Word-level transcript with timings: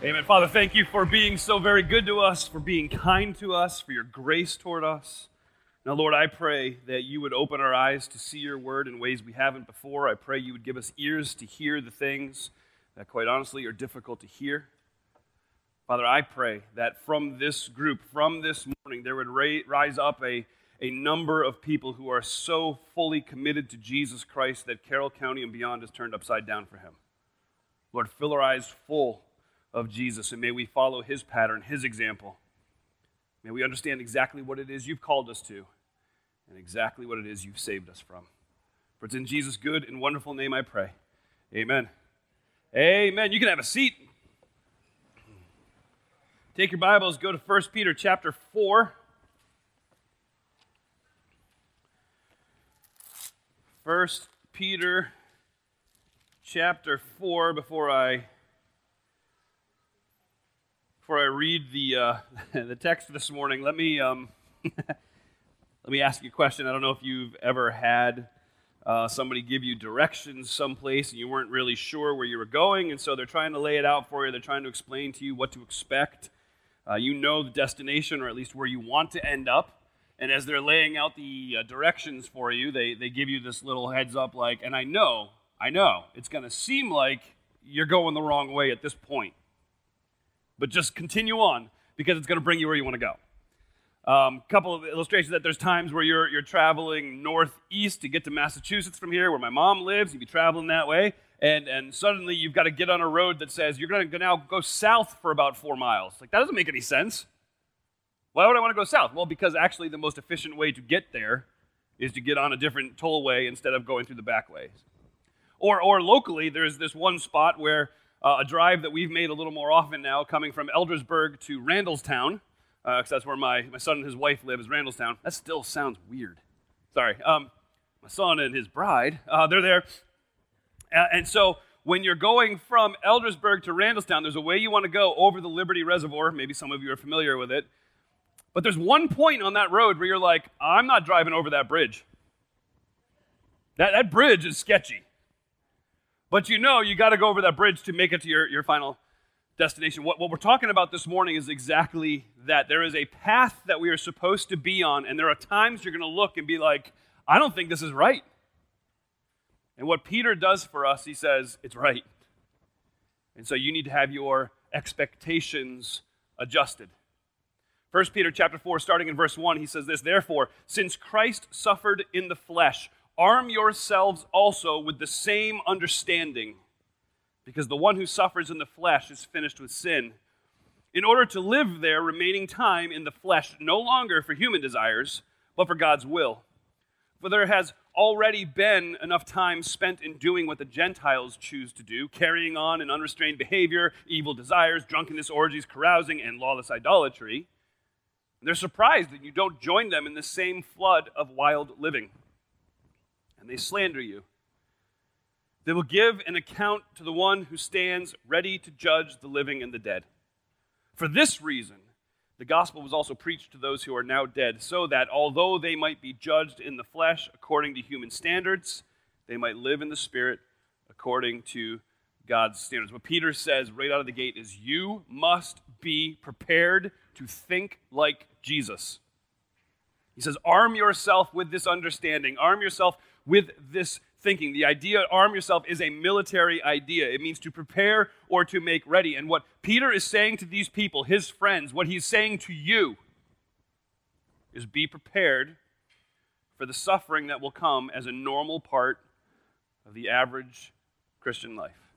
Amen. 0.00 0.22
Father, 0.22 0.46
thank 0.46 0.76
you 0.76 0.84
for 0.84 1.04
being 1.04 1.36
so 1.36 1.58
very 1.58 1.82
good 1.82 2.06
to 2.06 2.20
us, 2.20 2.46
for 2.46 2.60
being 2.60 2.88
kind 2.88 3.36
to 3.36 3.52
us, 3.52 3.80
for 3.80 3.90
your 3.90 4.04
grace 4.04 4.56
toward 4.56 4.84
us. 4.84 5.26
Now, 5.84 5.94
Lord, 5.94 6.14
I 6.14 6.28
pray 6.28 6.78
that 6.86 7.02
you 7.02 7.20
would 7.20 7.32
open 7.34 7.60
our 7.60 7.74
eyes 7.74 8.06
to 8.08 8.18
see 8.18 8.38
your 8.38 8.56
word 8.56 8.86
in 8.86 9.00
ways 9.00 9.24
we 9.24 9.32
haven't 9.32 9.66
before. 9.66 10.08
I 10.08 10.14
pray 10.14 10.38
you 10.38 10.52
would 10.52 10.62
give 10.62 10.76
us 10.76 10.92
ears 10.98 11.34
to 11.34 11.46
hear 11.46 11.80
the 11.80 11.90
things 11.90 12.50
that, 12.96 13.08
quite 13.08 13.26
honestly, 13.26 13.66
are 13.66 13.72
difficult 13.72 14.20
to 14.20 14.28
hear. 14.28 14.68
Father, 15.88 16.06
I 16.06 16.22
pray 16.22 16.62
that 16.76 17.04
from 17.04 17.40
this 17.40 17.66
group, 17.66 17.98
from 18.12 18.40
this 18.40 18.68
morning, 18.84 19.02
there 19.02 19.16
would 19.16 19.26
rise 19.26 19.98
up 19.98 20.22
a, 20.22 20.46
a 20.80 20.92
number 20.92 21.42
of 21.42 21.60
people 21.60 21.94
who 21.94 22.08
are 22.08 22.22
so 22.22 22.78
fully 22.94 23.20
committed 23.20 23.68
to 23.70 23.76
Jesus 23.76 24.22
Christ 24.22 24.66
that 24.66 24.84
Carroll 24.84 25.10
County 25.10 25.42
and 25.42 25.52
beyond 25.52 25.82
is 25.82 25.90
turned 25.90 26.14
upside 26.14 26.46
down 26.46 26.66
for 26.66 26.76
him. 26.76 26.92
Lord, 27.92 28.08
fill 28.08 28.32
our 28.32 28.40
eyes 28.40 28.72
full 28.86 29.22
of 29.78 29.88
Jesus, 29.88 30.32
and 30.32 30.40
may 30.40 30.50
we 30.50 30.66
follow 30.66 31.02
his 31.02 31.22
pattern, 31.22 31.62
his 31.62 31.84
example. 31.84 32.36
May 33.44 33.50
we 33.50 33.62
understand 33.62 34.00
exactly 34.00 34.42
what 34.42 34.58
it 34.58 34.68
is 34.68 34.86
you've 34.86 35.00
called 35.00 35.30
us 35.30 35.40
to 35.42 35.64
and 36.48 36.58
exactly 36.58 37.06
what 37.06 37.18
it 37.18 37.26
is 37.26 37.44
you've 37.44 37.58
saved 37.58 37.88
us 37.88 38.00
from. 38.00 38.24
For 38.98 39.06
it's 39.06 39.14
in 39.14 39.26
Jesus' 39.26 39.56
good 39.56 39.88
and 39.88 40.00
wonderful 40.00 40.34
name 40.34 40.52
I 40.52 40.62
pray. 40.62 40.90
Amen. 41.54 41.88
Amen. 42.76 43.32
You 43.32 43.38
can 43.38 43.48
have 43.48 43.58
a 43.58 43.64
seat. 43.64 43.94
Take 46.56 46.72
your 46.72 46.80
Bibles, 46.80 47.16
go 47.16 47.30
to 47.30 47.38
1 47.38 47.62
Peter 47.72 47.94
chapter 47.94 48.34
4. 48.52 48.92
1 53.84 54.08
Peter 54.52 55.12
chapter 56.42 57.00
4 57.20 57.52
before 57.52 57.90
I 57.90 58.24
before 61.08 61.22
I 61.22 61.34
read 61.34 61.72
the, 61.72 61.96
uh, 61.96 62.16
the 62.52 62.76
text 62.76 63.10
this 63.10 63.30
morning, 63.30 63.62
let 63.62 63.74
me, 63.74 63.98
um, 63.98 64.28
let 64.62 64.98
me 65.86 66.02
ask 66.02 66.22
you 66.22 66.28
a 66.28 66.30
question. 66.30 66.66
I 66.66 66.72
don't 66.72 66.82
know 66.82 66.90
if 66.90 66.98
you've 67.00 67.34
ever 67.36 67.70
had 67.70 68.28
uh, 68.84 69.08
somebody 69.08 69.40
give 69.40 69.64
you 69.64 69.74
directions 69.74 70.50
someplace 70.50 71.08
and 71.08 71.18
you 71.18 71.26
weren't 71.26 71.48
really 71.48 71.74
sure 71.76 72.14
where 72.14 72.26
you 72.26 72.36
were 72.36 72.44
going, 72.44 72.90
and 72.90 73.00
so 73.00 73.16
they're 73.16 73.24
trying 73.24 73.54
to 73.54 73.58
lay 73.58 73.78
it 73.78 73.86
out 73.86 74.10
for 74.10 74.26
you. 74.26 74.32
They're 74.32 74.38
trying 74.42 74.64
to 74.64 74.68
explain 74.68 75.12
to 75.12 75.24
you 75.24 75.34
what 75.34 75.50
to 75.52 75.62
expect. 75.62 76.28
Uh, 76.86 76.96
you 76.96 77.14
know 77.14 77.42
the 77.42 77.48
destination, 77.48 78.20
or 78.20 78.28
at 78.28 78.36
least 78.36 78.54
where 78.54 78.66
you 78.66 78.78
want 78.78 79.10
to 79.12 79.26
end 79.26 79.48
up. 79.48 79.80
And 80.18 80.30
as 80.30 80.44
they're 80.44 80.60
laying 80.60 80.98
out 80.98 81.16
the 81.16 81.56
uh, 81.60 81.62
directions 81.62 82.28
for 82.28 82.52
you, 82.52 82.70
they, 82.70 82.92
they 82.92 83.08
give 83.08 83.30
you 83.30 83.40
this 83.40 83.62
little 83.62 83.88
heads 83.92 84.14
up 84.14 84.34
like, 84.34 84.58
and 84.62 84.76
I 84.76 84.84
know, 84.84 85.30
I 85.58 85.70
know, 85.70 86.04
it's 86.14 86.28
going 86.28 86.44
to 86.44 86.50
seem 86.50 86.90
like 86.90 87.22
you're 87.64 87.86
going 87.86 88.12
the 88.12 88.20
wrong 88.20 88.52
way 88.52 88.70
at 88.70 88.82
this 88.82 88.92
point 88.92 89.32
but 90.58 90.68
just 90.68 90.94
continue 90.94 91.36
on 91.36 91.70
because 91.96 92.16
it's 92.16 92.26
going 92.26 92.38
to 92.38 92.44
bring 92.44 92.58
you 92.58 92.66
where 92.66 92.76
you 92.76 92.84
want 92.84 92.94
to 92.94 92.98
go. 92.98 93.14
A 94.06 94.10
um, 94.10 94.42
couple 94.48 94.74
of 94.74 94.84
illustrations 94.84 95.32
that 95.32 95.42
there's 95.42 95.58
times 95.58 95.92
where 95.92 96.02
you're, 96.02 96.28
you're 96.28 96.40
traveling 96.40 97.22
northeast 97.22 98.00
to 98.00 98.08
get 98.08 98.24
to 98.24 98.30
Massachusetts 98.30 98.98
from 98.98 99.12
here, 99.12 99.30
where 99.30 99.40
my 99.40 99.50
mom 99.50 99.82
lives. 99.82 100.14
You'd 100.14 100.20
be 100.20 100.26
traveling 100.26 100.68
that 100.68 100.88
way, 100.88 101.12
and, 101.40 101.68
and 101.68 101.94
suddenly 101.94 102.34
you've 102.34 102.54
got 102.54 102.62
to 102.62 102.70
get 102.70 102.88
on 102.88 103.02
a 103.02 103.08
road 103.08 103.38
that 103.40 103.50
says 103.50 103.78
you're 103.78 103.88
going 103.88 104.10
to 104.10 104.18
now 104.18 104.36
go 104.48 104.60
south 104.62 105.18
for 105.20 105.30
about 105.30 105.56
four 105.58 105.76
miles. 105.76 106.14
Like, 106.20 106.30
that 106.30 106.38
doesn't 106.38 106.54
make 106.54 106.68
any 106.68 106.80
sense. 106.80 107.26
Why 108.32 108.46
would 108.46 108.56
I 108.56 108.60
want 108.60 108.70
to 108.70 108.80
go 108.80 108.84
south? 108.84 109.12
Well, 109.14 109.26
because 109.26 109.54
actually 109.54 109.88
the 109.88 109.98
most 109.98 110.16
efficient 110.16 110.56
way 110.56 110.72
to 110.72 110.80
get 110.80 111.12
there 111.12 111.44
is 111.98 112.12
to 112.12 112.20
get 112.20 112.38
on 112.38 112.52
a 112.52 112.56
different 112.56 112.96
tollway 112.96 113.48
instead 113.48 113.74
of 113.74 113.84
going 113.84 114.06
through 114.06 114.16
the 114.16 114.22
back 114.22 114.48
ways. 114.48 114.70
Or, 115.58 115.82
or 115.82 116.00
locally, 116.00 116.48
there's 116.48 116.78
this 116.78 116.94
one 116.94 117.18
spot 117.18 117.58
where 117.58 117.90
uh, 118.22 118.38
a 118.40 118.44
drive 118.44 118.82
that 118.82 118.90
we've 118.90 119.10
made 119.10 119.30
a 119.30 119.34
little 119.34 119.52
more 119.52 119.70
often 119.70 120.02
now, 120.02 120.24
coming 120.24 120.52
from 120.52 120.68
Eldersburg 120.74 121.38
to 121.40 121.60
Randallstown, 121.60 122.40
because 122.84 123.12
uh, 123.12 123.16
that's 123.16 123.26
where 123.26 123.36
my, 123.36 123.62
my 123.62 123.78
son 123.78 123.98
and 123.98 124.04
his 124.04 124.16
wife 124.16 124.40
live, 124.44 124.60
is 124.60 124.68
Randallstown. 124.68 125.16
That 125.22 125.34
still 125.34 125.62
sounds 125.62 125.98
weird. 126.10 126.38
Sorry. 126.94 127.16
Um, 127.22 127.50
my 128.02 128.08
son 128.08 128.40
and 128.40 128.54
his 128.54 128.68
bride, 128.68 129.20
uh, 129.30 129.46
they're 129.46 129.62
there. 129.62 129.84
and 130.90 131.26
so 131.26 131.58
when 131.84 132.04
you're 132.04 132.14
going 132.14 132.58
from 132.58 132.96
Eldersburg 133.06 133.62
to 133.64 133.72
Randallstown, 133.72 134.22
there's 134.22 134.36
a 134.36 134.40
way 134.40 134.58
you 134.58 134.70
want 134.70 134.84
to 134.84 134.90
go 134.90 135.14
over 135.16 135.40
the 135.40 135.48
Liberty 135.48 135.82
Reservoir. 135.84 136.30
Maybe 136.30 136.52
some 136.52 136.72
of 136.72 136.82
you 136.82 136.92
are 136.92 136.96
familiar 136.96 137.36
with 137.36 137.50
it. 137.50 137.66
But 138.52 138.62
there's 138.62 138.78
one 138.78 139.08
point 139.08 139.42
on 139.42 139.54
that 139.54 139.70
road 139.70 139.98
where 139.98 140.06
you're 140.06 140.18
like, 140.18 140.50
I'm 140.60 140.86
not 140.86 141.06
driving 141.06 141.32
over 141.32 141.50
that 141.50 141.68
bridge. 141.68 142.04
That, 143.76 143.92
that 143.92 144.10
bridge 144.10 144.44
is 144.44 144.58
sketchy. 144.58 145.02
But 146.30 146.48
you 146.48 146.58
know 146.58 146.80
you 146.80 146.94
got 146.94 147.10
to 147.10 147.16
go 147.16 147.28
over 147.28 147.40
that 147.42 147.56
bridge 147.56 147.82
to 147.84 147.92
make 147.92 148.12
it 148.12 148.22
to 148.22 148.28
your, 148.28 148.46
your 148.48 148.62
final 148.62 148.98
destination. 149.56 150.04
What, 150.04 150.20
what 150.20 150.30
we're 150.30 150.36
talking 150.36 150.70
about 150.70 150.92
this 150.92 151.06
morning 151.06 151.36
is 151.36 151.48
exactly 151.48 152.26
that. 152.46 152.68
There 152.68 152.82
is 152.82 152.94
a 152.94 153.06
path 153.06 153.60
that 153.66 153.80
we 153.80 153.88
are 153.88 153.96
supposed 153.96 154.48
to 154.50 154.56
be 154.56 154.82
on, 154.82 155.06
and 155.06 155.18
there 155.18 155.28
are 155.28 155.34
times 155.34 155.84
you're 155.84 155.92
going 155.92 156.00
to 156.00 156.06
look 156.06 156.36
and 156.36 156.46
be 156.46 156.58
like, 156.58 156.92
I 157.26 157.38
don't 157.38 157.54
think 157.54 157.68
this 157.68 157.82
is 157.82 157.92
right. 157.92 158.22
And 159.76 159.86
what 159.86 160.04
Peter 160.04 160.34
does 160.34 160.64
for 160.64 160.84
us, 160.84 161.04
he 161.04 161.14
says, 161.14 161.58
it's 161.62 161.76
right. 161.76 162.04
And 163.36 163.46
so 163.46 163.54
you 163.54 163.72
need 163.72 163.84
to 163.84 163.90
have 163.90 164.12
your 164.12 164.50
expectations 164.74 166.02
adjusted. 166.38 166.90
1 167.90 168.06
Peter 168.12 168.30
chapter 168.30 168.58
4 168.58 168.78
starting 168.80 169.08
in 169.08 169.16
verse 169.16 169.38
1 169.38 169.56
he 169.56 169.64
says 169.64 169.86
this 169.86 170.02
therefore 170.02 170.50
since 170.66 170.94
Christ 170.94 171.48
suffered 171.50 172.04
in 172.12 172.28
the 172.28 172.36
flesh 172.36 172.90
Arm 173.18 173.50
yourselves 173.50 174.26
also 174.32 174.78
with 174.78 175.00
the 175.00 175.06
same 175.06 175.58
understanding, 175.66 176.54
because 177.44 177.66
the 177.66 177.76
one 177.76 177.96
who 177.96 178.06
suffers 178.06 178.48
in 178.48 178.58
the 178.58 178.66
flesh 178.66 179.10
is 179.10 179.24
finished 179.24 179.58
with 179.58 179.72
sin, 179.72 180.12
in 180.94 181.04
order 181.04 181.26
to 181.26 181.40
live 181.40 181.80
their 181.80 182.00
remaining 182.00 182.46
time 182.46 182.92
in 182.92 183.02
the 183.02 183.10
flesh 183.10 183.56
no 183.58 183.80
longer 183.80 184.22
for 184.22 184.34
human 184.34 184.60
desires, 184.60 185.22
but 185.56 185.66
for 185.66 185.74
God's 185.74 186.06
will. 186.06 186.42
For 187.20 187.28
there 187.28 187.48
has 187.48 187.74
already 187.96 188.44
been 188.44 188.96
enough 189.02 189.24
time 189.24 189.64
spent 189.64 190.00
in 190.00 190.18
doing 190.18 190.46
what 190.46 190.58
the 190.58 190.64
Gentiles 190.64 191.36
choose 191.36 191.72
to 191.72 191.82
do, 191.82 192.06
carrying 192.06 192.56
on 192.56 192.80
an 192.80 192.88
unrestrained 192.88 193.36
behavior, 193.36 193.92
evil 194.06 194.32
desires, 194.32 194.84
drunkenness, 194.84 195.28
orgies, 195.28 195.66
carousing, 195.66 196.22
and 196.22 196.38
lawless 196.38 196.70
idolatry. 196.70 197.48
they're 198.40 198.54
surprised 198.54 199.10
that 199.10 199.24
you 199.24 199.32
don't 199.32 199.60
join 199.60 199.88
them 199.88 200.06
in 200.06 200.14
the 200.14 200.22
same 200.22 200.62
flood 200.62 201.10
of 201.16 201.30
wild 201.30 201.72
living 201.80 202.10
and 203.40 203.48
they 203.48 203.56
slander 203.56 204.00
you. 204.00 204.22
They 205.64 205.72
will 205.72 205.82
give 205.82 206.20
an 206.26 206.36
account 206.36 206.82
to 206.96 207.04
the 207.04 207.12
one 207.12 207.44
who 207.44 207.56
stands 207.56 208.14
ready 208.26 208.58
to 208.58 208.70
judge 208.70 209.20
the 209.20 209.28
living 209.28 209.62
and 209.62 209.72
the 209.72 209.78
dead. 209.78 210.04
For 210.94 211.08
this 211.08 211.42
reason, 211.42 211.76
the 212.38 212.44
gospel 212.44 212.82
was 212.82 212.92
also 212.92 213.14
preached 213.14 213.52
to 213.52 213.58
those 213.58 213.82
who 213.82 213.94
are 213.94 214.02
now 214.02 214.24
dead, 214.24 214.62
so 214.62 214.86
that 214.86 215.08
although 215.12 215.58
they 215.58 215.76
might 215.76 216.00
be 216.00 216.12
judged 216.12 216.60
in 216.60 216.76
the 216.76 216.84
flesh 216.84 217.28
according 217.34 217.74
to 217.74 217.82
human 217.82 218.10
standards, 218.10 218.82
they 219.26 219.36
might 219.36 219.56
live 219.56 219.82
in 219.82 219.88
the 219.88 219.96
spirit 219.96 220.38
according 220.88 221.42
to 221.42 221.80
God's 222.26 222.60
standards. 222.60 222.92
What 222.92 223.02
Peter 223.02 223.32
says 223.32 223.70
right 223.70 223.90
out 223.90 224.00
of 224.00 224.06
the 224.06 224.12
gate 224.12 224.36
is 224.36 224.56
you 224.56 225.02
must 225.08 225.60
be 225.80 226.16
prepared 226.22 226.92
to 227.16 227.26
think 227.26 227.80
like 227.90 228.26
Jesus. 228.42 229.00
He 230.14 230.22
says, 230.22 230.36
arm 230.44 230.74
yourself 230.74 231.32
with 231.32 231.50
this 231.50 231.66
understanding, 231.66 232.36
arm 232.38 232.60
yourself 232.60 232.96
with 233.28 233.50
this 233.70 234.00
thinking. 234.20 234.52
The 234.52 234.64
idea, 234.64 235.04
arm 235.12 235.34
yourself, 235.34 235.62
is 235.68 235.80
a 235.80 235.90
military 235.90 236.60
idea. 236.62 237.08
It 237.08 237.20
means 237.20 237.38
to 237.40 237.52
prepare 237.52 238.10
or 238.28 238.44
to 238.46 238.60
make 238.60 238.82
ready. 238.86 239.14
And 239.14 239.28
what 239.28 239.44
Peter 239.62 239.92
is 239.92 240.02
saying 240.02 240.38
to 240.38 240.44
these 240.44 240.68
people, 240.68 241.04
his 241.04 241.28
friends, 241.28 241.72
what 241.72 241.86
he's 241.86 242.04
saying 242.04 242.38
to 242.38 242.52
you, 242.52 242.96
is 244.52 244.66
be 244.66 244.86
prepared 244.86 245.56
for 246.56 246.66
the 246.66 246.74
suffering 246.74 247.28
that 247.28 247.40
will 247.40 247.52
come 247.52 247.90
as 247.94 248.06
a 248.06 248.12
normal 248.12 248.58
part 248.58 248.98
of 249.86 249.94
the 249.94 250.08
average 250.08 250.72
Christian 251.20 251.54
life. 251.54 251.87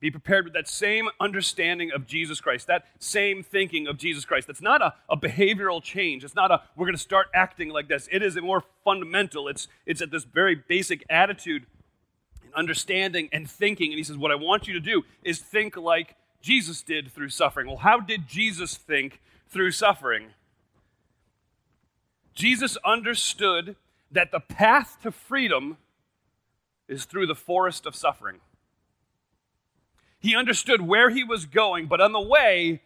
Be 0.00 0.10
prepared 0.10 0.44
with 0.44 0.54
that 0.54 0.68
same 0.68 1.08
understanding 1.18 1.90
of 1.90 2.06
Jesus 2.06 2.40
Christ, 2.40 2.68
that 2.68 2.84
same 3.00 3.42
thinking 3.42 3.88
of 3.88 3.98
Jesus 3.98 4.24
Christ. 4.24 4.46
That's 4.46 4.62
not 4.62 4.80
a, 4.80 4.94
a 5.08 5.16
behavioral 5.16 5.82
change. 5.82 6.22
It's 6.22 6.36
not 6.36 6.52
a, 6.52 6.62
we're 6.76 6.86
going 6.86 6.94
to 6.94 7.02
start 7.02 7.26
acting 7.34 7.70
like 7.70 7.88
this. 7.88 8.08
It 8.12 8.22
is 8.22 8.36
a 8.36 8.40
more 8.40 8.62
fundamental. 8.84 9.48
It's, 9.48 9.66
it's 9.86 10.00
at 10.00 10.12
this 10.12 10.24
very 10.24 10.54
basic 10.54 11.04
attitude 11.10 11.66
and 12.44 12.54
understanding 12.54 13.28
and 13.32 13.50
thinking. 13.50 13.90
And 13.90 13.98
he 13.98 14.04
says, 14.04 14.16
What 14.16 14.30
I 14.30 14.36
want 14.36 14.68
you 14.68 14.74
to 14.74 14.80
do 14.80 15.02
is 15.24 15.40
think 15.40 15.76
like 15.76 16.14
Jesus 16.40 16.82
did 16.82 17.10
through 17.10 17.30
suffering. 17.30 17.66
Well, 17.66 17.78
how 17.78 17.98
did 17.98 18.28
Jesus 18.28 18.76
think 18.76 19.20
through 19.48 19.72
suffering? 19.72 20.28
Jesus 22.34 22.76
understood 22.84 23.74
that 24.12 24.30
the 24.30 24.38
path 24.38 24.98
to 25.02 25.10
freedom 25.10 25.76
is 26.86 27.04
through 27.04 27.26
the 27.26 27.34
forest 27.34 27.84
of 27.84 27.96
suffering. 27.96 28.38
He 30.20 30.34
understood 30.34 30.82
where 30.82 31.10
he 31.10 31.22
was 31.22 31.46
going, 31.46 31.86
but 31.86 32.00
on 32.00 32.12
the 32.12 32.20
way, 32.20 32.82